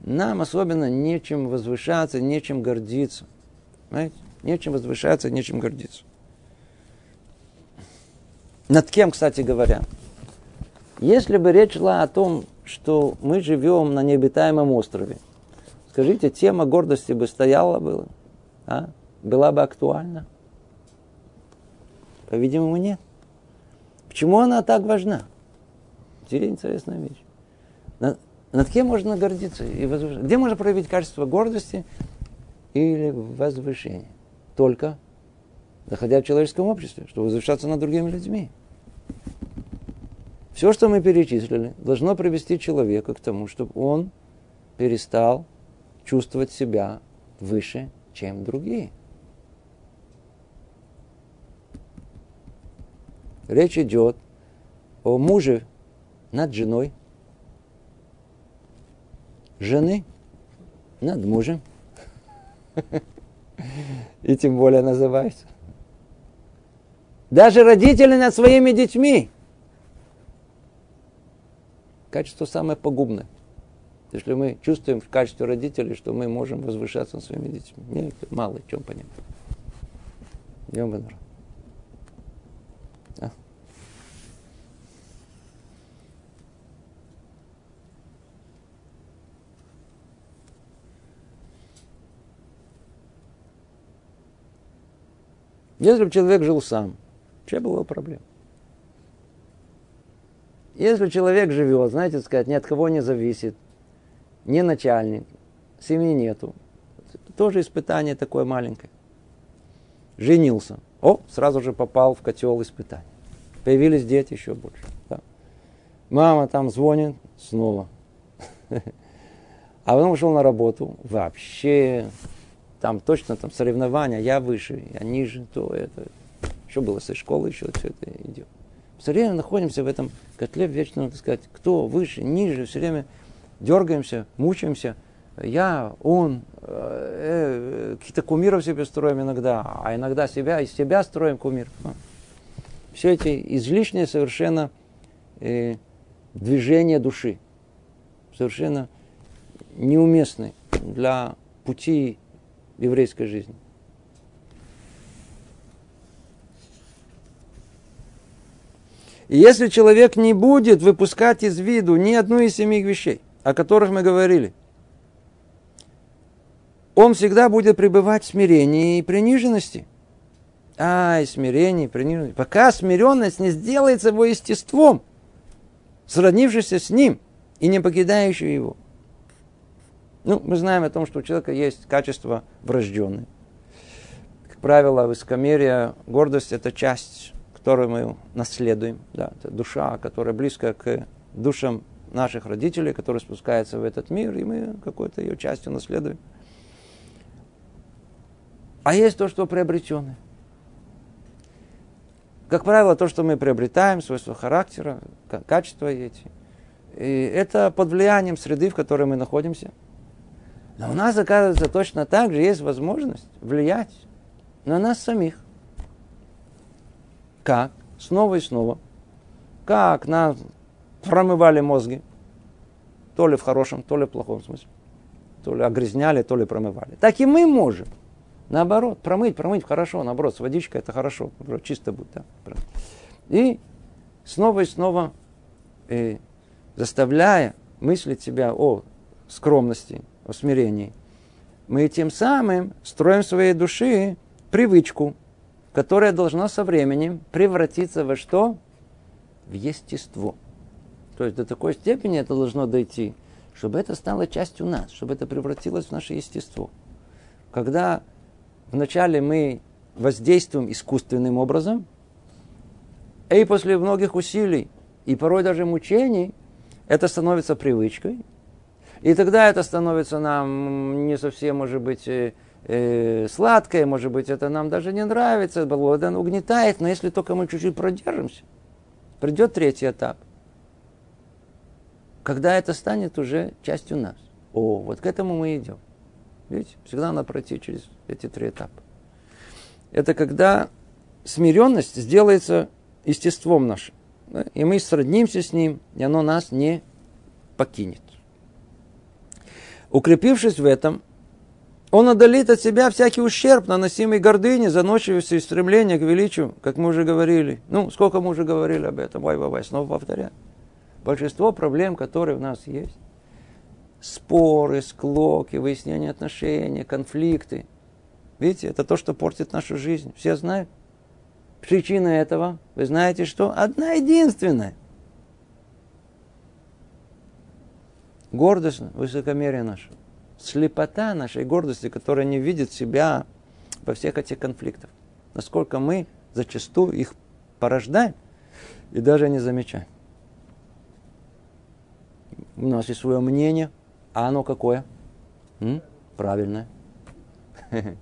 [0.00, 3.24] Нам особенно нечем возвышаться, нечем гордиться.
[3.88, 4.16] Понимаете?
[4.42, 6.02] Нечем возвышаться, нечем гордиться.
[8.68, 9.82] Над кем, кстати говоря?
[11.00, 15.18] Если бы речь шла о том, что мы живем на необитаемом острове,
[15.90, 18.06] скажите, тема гордости бы стояла была,
[18.66, 18.88] а?
[19.22, 20.26] была бы актуальна?
[22.28, 22.98] По-видимому, нет.
[24.08, 25.22] Почему она так важна?
[26.22, 27.25] Интересная, интересная вещь.
[28.56, 30.24] Над, кем можно гордиться и возвышаться?
[30.24, 31.84] Где можно проявить качество гордости
[32.72, 34.08] или возвышения?
[34.56, 34.96] Только
[35.84, 38.48] находя в человеческом обществе, чтобы возвышаться над другими людьми.
[40.54, 44.10] Все, что мы перечислили, должно привести человека к тому, чтобы он
[44.78, 45.44] перестал
[46.06, 47.02] чувствовать себя
[47.40, 48.90] выше, чем другие.
[53.48, 54.16] Речь идет
[55.04, 55.66] о муже
[56.32, 56.94] над женой,
[59.58, 60.04] жены
[61.00, 61.60] над мужем.
[64.22, 65.46] И тем более называется.
[67.30, 69.30] Даже родители над своими детьми.
[72.10, 73.26] Качество самое погубное.
[74.12, 77.84] Если мы чувствуем в качестве родителей, что мы можем возвышаться над своими детьми.
[77.90, 79.06] Нет, мало в чем понимать.
[80.68, 81.02] Идем в
[95.78, 96.96] Если бы человек жил сам,
[97.46, 98.20] что было проблем?
[100.74, 103.56] Если человек живет, знаете, сказать, ни от кого не зависит,
[104.44, 105.24] не начальник,
[105.80, 106.54] семьи нету,
[107.36, 108.90] тоже испытание такое маленькое.
[110.18, 110.78] Женился.
[111.00, 113.04] О, сразу же попал в котел испытаний.
[113.64, 114.84] Появились дети еще больше.
[115.08, 115.20] Да.
[116.08, 117.88] Мама там звонит, снова.
[119.84, 122.06] А потом ушел на работу, вообще
[122.86, 126.06] там точно там соревнования, я выше, я ниже, то это.
[126.68, 128.46] Что было со школы, еще все это идет.
[129.00, 133.04] Все время находимся в этом котле вечно, так сказать, кто выше, ниже, все время
[133.58, 134.94] дергаемся, мучаемся.
[135.42, 141.38] Я, он, э, э, какие-то кумиров себе строим иногда, а иногда себя, из себя строим
[141.38, 141.68] кумир.
[142.94, 144.70] Все эти излишние совершенно
[145.40, 145.74] э,
[146.34, 147.38] движения души,
[148.38, 148.88] совершенно
[149.74, 151.34] неуместны для
[151.64, 152.16] пути
[152.78, 153.54] еврейской жизни.
[159.28, 163.90] И если человек не будет выпускать из виду ни одну из семи вещей, о которых
[163.90, 164.52] мы говорили,
[166.94, 169.86] он всегда будет пребывать в смирении и приниженности.
[170.78, 172.36] Ай, смирение, приниженность.
[172.36, 175.02] Пока смиренность не сделается его естеством,
[176.06, 177.18] сроднившись с ним
[177.58, 178.76] и не покидающим его.
[180.26, 183.26] Ну, мы знаем о том, что у человека есть качество врожденное.
[184.48, 188.98] Как правило, высокомерие, гордость– это часть, которую мы наследуем.
[189.12, 194.42] Да, это душа, которая близка к душам наших родителей, которые спускаются в этот мир, и
[194.42, 196.18] мы какой-то ее частью наследуем.
[198.82, 200.18] А есть то, что приобретенное.
[202.48, 204.98] Как правило, то, что мы приобретаем, свойства характера,
[205.46, 206.22] качества эти,
[206.96, 209.70] и это под влиянием среды, в которой мы находимся–
[210.78, 213.94] но у нас, оказывается, точно так же есть возможность влиять
[214.64, 215.38] на нас самих.
[217.42, 217.72] Как?
[217.98, 218.78] Снова и снова.
[219.64, 220.36] Как нас
[221.02, 222.02] промывали мозги.
[223.14, 224.68] То ли в хорошем, то ли в плохом смысле.
[225.44, 226.96] То ли огрязняли, то ли промывали.
[227.00, 227.86] Так и мы можем.
[228.48, 231.30] Наоборот, промыть, промыть хорошо, наоборот, с водичкой это хорошо,
[231.62, 232.08] чисто будет.
[232.12, 232.24] Да?
[233.28, 233.58] И
[234.24, 235.12] снова и снова
[235.88, 236.18] э,
[236.76, 238.82] заставляя мыслить себя о
[239.26, 240.92] скромности, о смирении,
[241.68, 244.16] мы тем самым строим в своей души
[244.50, 245.14] привычку,
[245.72, 248.56] которая должна со временем превратиться во что?
[249.46, 250.34] В естество.
[251.16, 253.14] То есть до такой степени это должно дойти,
[253.54, 256.70] чтобы это стало частью нас, чтобы это превратилось в наше естество.
[257.52, 258.02] Когда
[258.70, 259.60] вначале мы
[259.94, 261.86] воздействуем искусственным образом,
[263.30, 264.68] и после многих усилий,
[265.04, 266.34] и порой даже мучений,
[266.86, 268.18] это становится привычкой.
[269.06, 272.32] И тогда это становится нам не совсем, может быть, э,
[272.64, 277.46] э, сладкое, может быть, это нам даже не нравится, это угнетает, но если только мы
[277.46, 278.42] чуть-чуть продержимся,
[279.20, 280.16] придет третий этап,
[282.24, 284.16] когда это станет уже частью нас.
[284.52, 285.78] О, вот к этому мы идем.
[286.48, 288.82] Видите, всегда надо пройти через эти три этапа.
[289.92, 290.68] Это когда
[291.22, 292.68] смиренность сделается
[293.04, 293.94] естеством нашим.
[294.54, 296.82] И мы сроднимся с ним, и оно нас не
[297.56, 298.00] покинет.
[299.90, 301.02] Укрепившись в этом,
[301.90, 306.88] он отдалит от себя всякий ущерб, наносимый гордыне, заносчивости и стремление к величию, как мы
[306.88, 307.60] уже говорили.
[307.68, 310.32] Ну, сколько мы уже говорили об этом, вай, вай, снова повторяю.
[311.04, 312.98] Большинство проблем, которые у нас есть,
[314.00, 317.66] споры, склоки, выяснение отношений, конфликты.
[318.40, 320.12] Видите, это то, что портит нашу жизнь.
[320.16, 320.68] Все знают.
[321.60, 323.52] Причина этого, вы знаете что?
[323.56, 324.74] Одна единственная.
[328.36, 329.88] Гордость, высокомерие наше.
[330.38, 333.24] Слепота нашей гордости, которая не видит себя
[333.86, 334.90] во всех этих конфликтах.
[335.32, 337.14] Насколько мы зачастую их
[337.58, 338.14] порождаем
[338.92, 339.86] и даже не замечаем.
[342.56, 343.70] У нас есть свое мнение,
[344.12, 344.84] а оно какое?
[345.60, 345.82] М?
[346.16, 346.68] Правильное.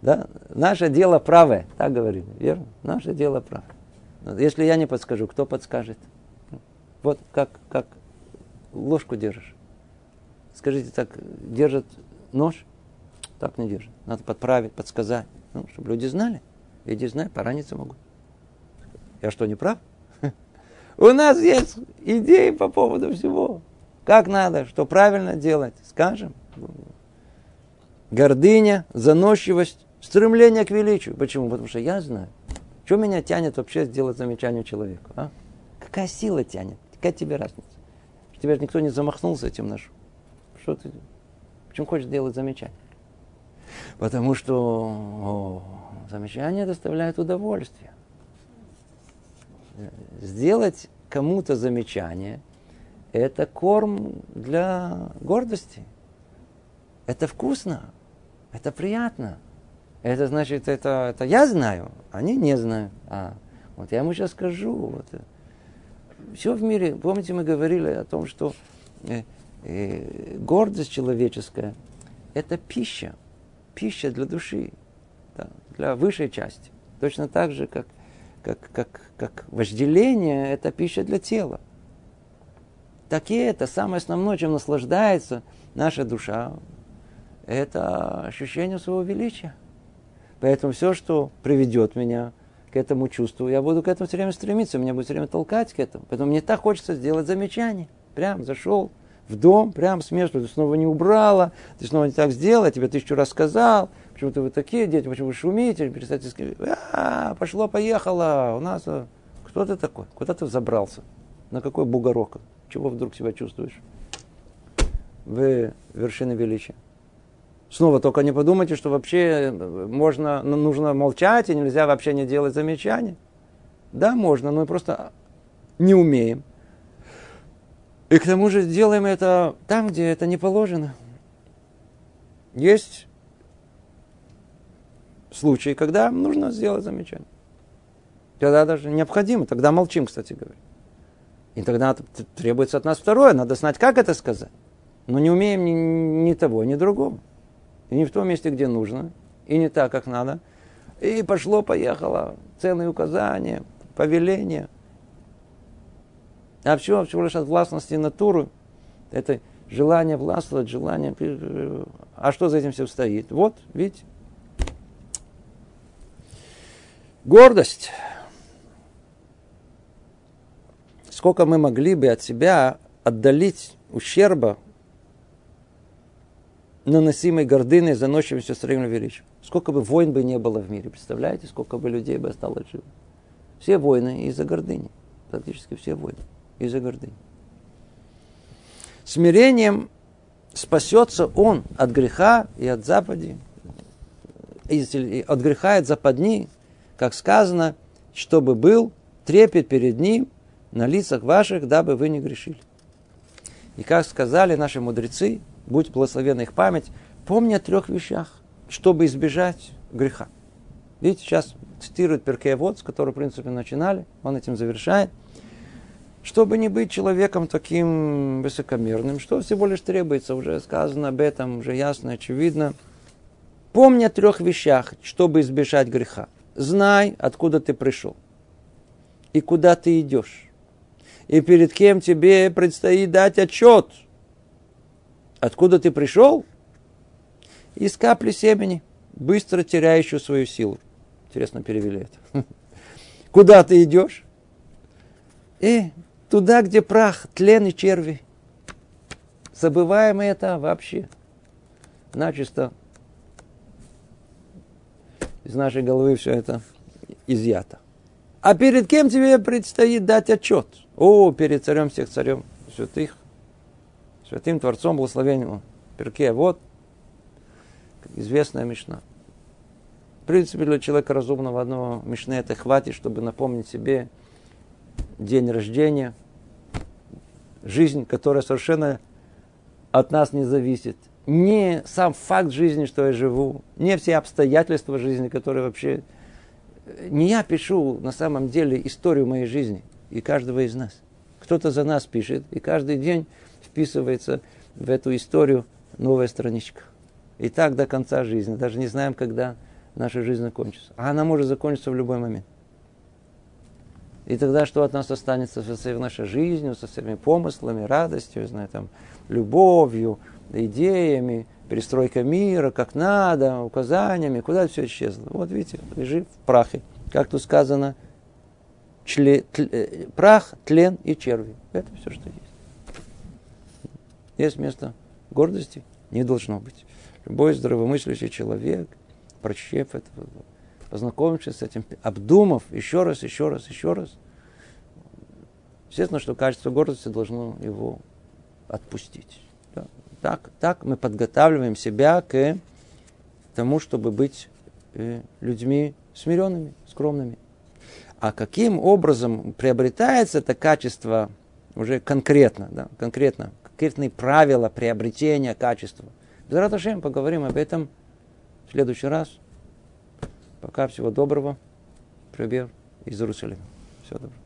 [0.00, 0.26] Да?
[0.50, 2.66] Наше дело правое, так говорили, верно?
[2.82, 3.70] Наше дело правое.
[4.38, 5.96] Если я не подскажу, кто подскажет?
[7.02, 7.86] Вот как, как
[8.74, 9.54] ложку держишь.
[10.54, 11.18] Скажите, так
[11.52, 11.86] держит
[12.32, 12.64] нож?
[13.38, 13.90] Так не держит.
[14.06, 16.42] Надо подправить, подсказать, ну, чтобы люди знали.
[16.84, 17.96] Люди знают, пораниться могут.
[19.22, 19.78] Я что, не прав?
[20.96, 23.62] У нас есть идеи по поводу всего.
[24.04, 26.34] Как надо, что правильно делать, скажем.
[28.10, 31.16] Гордыня, заносчивость, стремление к величию.
[31.16, 31.48] Почему?
[31.48, 32.28] Потому что я знаю.
[32.84, 35.10] Что меня тянет вообще сделать замечание человеку?
[35.16, 35.30] А?
[35.80, 36.76] Какая сила тянет?
[36.96, 37.73] Какая тебе разница?
[38.44, 39.90] Тебя же никто не замахнулся этим нашим.
[40.60, 40.90] Что ты?
[41.70, 42.76] Почему хочешь делать замечание?
[43.96, 45.62] Потому что о,
[46.10, 47.90] замечание доставляет удовольствие
[50.20, 52.38] сделать кому-то замечание,
[53.12, 55.82] это корм для гордости.
[57.06, 57.84] Это вкусно,
[58.52, 59.38] это приятно.
[60.02, 62.92] Это значит, это, это я знаю, они не знают.
[63.06, 63.32] А,
[63.76, 64.74] вот я ему сейчас скажу.
[64.74, 65.06] Вот.
[66.34, 68.54] Все в мире, помните, мы говорили о том, что
[69.04, 69.22] э,
[69.64, 71.74] э, гордость человеческая–
[72.34, 73.14] это пища,
[73.74, 74.72] пища для души,
[75.36, 76.70] да, для высшей части.
[77.00, 77.86] Точно так же, как
[78.44, 81.60] как, как, как вожделение– это пища для тела.
[83.08, 85.42] Так и это самое основное, чем наслаждается
[85.74, 86.52] наша душа,
[87.46, 89.54] это ощущение своего величия.
[90.40, 92.32] Поэтому все, что приведет меня
[92.74, 95.72] к этому чувству, я буду к этому все время стремиться, меня будет все время толкать
[95.72, 96.04] к этому.
[96.10, 97.88] Поэтому мне так хочется сделать замечание.
[98.14, 98.90] Прям зашел
[99.28, 102.88] в дом, прям смешно, ты снова не убрала, ты снова не так сделала, я тебе
[102.88, 106.56] тысячу раз сказал– Почему-то вы такие дети, почему вы шумите, перестаньте сказать,
[106.92, 109.08] а, пошло, поехало, у нас, а,
[109.44, 111.02] кто ты такой, куда ты забрался,
[111.50, 112.36] на какой бугорок,
[112.68, 113.80] чего вдруг себя чувствуешь?
[115.26, 116.76] Вы вершины величия.
[117.74, 122.54] Снова только не подумайте, что вообще можно, ну, нужно молчать и нельзя вообще не делать
[122.54, 123.16] замечания.
[123.90, 125.10] Да, можно, но мы просто
[125.80, 126.44] не умеем.
[128.10, 130.94] И к тому же делаем это там, где это не положено.
[132.54, 133.08] Есть
[135.32, 137.26] случаи, когда нужно сделать замечание.
[138.38, 140.54] Когда даже необходимо, тогда молчим, кстати говоря.
[141.56, 141.96] И тогда
[142.36, 144.52] требуется от нас второе, надо знать, как это сказать.
[145.08, 145.72] Но не умеем ни,
[146.30, 147.18] ни того, ни другого.
[147.94, 149.12] И не в том месте, где нужно,
[149.46, 150.40] и не так, как надо.
[151.00, 153.62] И пошло-поехало, ценные указания,
[153.94, 154.68] повеления.
[156.64, 158.48] А все всего лишь от властности натуры.
[159.12, 159.38] Это
[159.70, 161.14] желание властвовать, желание...
[162.16, 163.30] А что за этим все стоит?
[163.30, 164.02] Вот, видите,
[167.24, 167.92] Гордость.
[171.10, 174.58] Сколько мы могли бы от себя отдалить ущерба,
[176.84, 179.22] наносимой гордыной, заносчивостью строительного величия.
[179.42, 182.86] Сколько бы войн бы не было в мире, представляете, сколько бы людей бы осталось живых.
[183.58, 184.90] Все войны из-за гордыни.
[185.30, 186.18] Практически все войны
[186.58, 187.14] из-за гордыни.
[189.04, 189.88] Смирением
[190.52, 193.36] спасется он от греха и от запади,
[194.66, 196.48] от греха и от западни,
[196.96, 197.74] как сказано,
[198.14, 198.92] чтобы был
[199.24, 200.28] трепет перед Ним
[200.72, 202.58] на лицах ваших, дабы вы не грешили.
[203.76, 206.90] И как сказали наши мудрецы, будь благословена их память,
[207.26, 210.28] помни о трех вещах, чтобы избежать греха.
[211.00, 215.10] Видите, сейчас цитирует Перкея Вот, с которого, в принципе, начинали, он этим завершает.
[216.22, 221.76] Чтобы не быть человеком таким высокомерным, что всего лишь требуется, уже сказано об этом, уже
[221.76, 222.72] ясно, очевидно.
[223.74, 226.28] Помни о трех вещах, чтобы избежать греха.
[226.54, 228.16] Знай, откуда ты пришел
[229.34, 230.48] и куда ты идешь.
[231.28, 233.88] И перед кем тебе предстоит дать отчет.
[235.44, 236.46] Откуда ты пришел?
[237.74, 238.82] Из капли семени,
[239.12, 240.78] быстро теряющую свою силу.
[241.28, 242.46] Интересно перевели это.
[243.30, 244.24] Куда ты идешь?
[245.60, 245.90] И
[246.30, 248.22] туда, где прах, тлен и черви.
[249.52, 251.10] Забываем это вообще.
[252.14, 252.72] Начисто
[255.44, 256.62] из нашей головы все это
[257.26, 257.80] изъято.
[258.40, 260.68] А перед кем тебе предстоит дать отчет?
[260.96, 263.14] О, перед царем всех царем святых,
[264.34, 265.62] святым Творцом благословением.
[265.96, 266.58] Перке, вот,
[268.16, 269.00] известная мечта.
[270.22, 274.08] В принципе, для человека разумного одного мишны это хватит, чтобы напомнить себе
[275.20, 276.14] день рождения,
[277.62, 278.98] жизнь, которая совершенно
[279.92, 280.96] от нас не зависит.
[281.26, 286.02] Не сам факт жизни, что я живу, не все обстоятельства жизни, которые вообще...
[287.08, 291.00] Не я пишу на самом деле историю моей жизни и каждого из нас.
[291.38, 293.26] Кто-то за нас пишет, и каждый день
[293.74, 294.40] вписывается
[294.76, 295.66] в эту историю
[295.98, 296.82] новая страничка.
[297.38, 298.54] И так до конца жизни.
[298.54, 299.56] Даже не знаем, когда
[299.96, 300.92] наша жизнь закончится.
[300.96, 302.46] А она может закончиться в любой момент.
[304.26, 308.68] И тогда что от нас останется со всей нашей жизнью, со всеми помыслами, радостью, знаю,
[308.68, 308.88] там,
[309.28, 310.20] любовью,
[310.52, 315.24] идеями, перестройка мира, как надо, указаниями, куда все исчезло.
[315.30, 316.80] Вот видите, лежит в прахе.
[317.10, 317.96] Как тут сказано,
[319.04, 321.54] чле, тле, э, прах, тлен и черви.
[321.72, 322.43] Это все, что есть.
[324.36, 324.94] Есть место
[325.30, 325.82] гордости?
[326.10, 326.84] Не должно быть.
[327.24, 328.88] Любой здравомыслящий человек–
[329.44, 330.06] прочев это,
[330.88, 334.16] познакомившись с этим, обдумав еще раз, еще раз, еще раз,
[335.90, 337.98] естественно, что качество гордости должно его
[338.68, 339.42] отпустить.
[339.74, 339.86] Да.
[340.22, 342.56] Так, так мы подготавливаем себя к
[343.54, 344.48] тому, чтобы быть
[344.94, 347.38] э, людьми смиренными, скромными.
[348.20, 351.30] А каким образом приобретается это качество
[351.74, 356.06] уже конкретно, да, конкретно, конкретные правила приобретения качества.
[356.48, 357.88] Без Раташем поговорим об этом
[358.68, 359.38] в следующий раз.
[360.60, 361.56] Пока всего доброго.
[362.32, 362.68] Привет
[363.04, 363.62] из Иерусалима.
[364.04, 364.43] Всего доброго.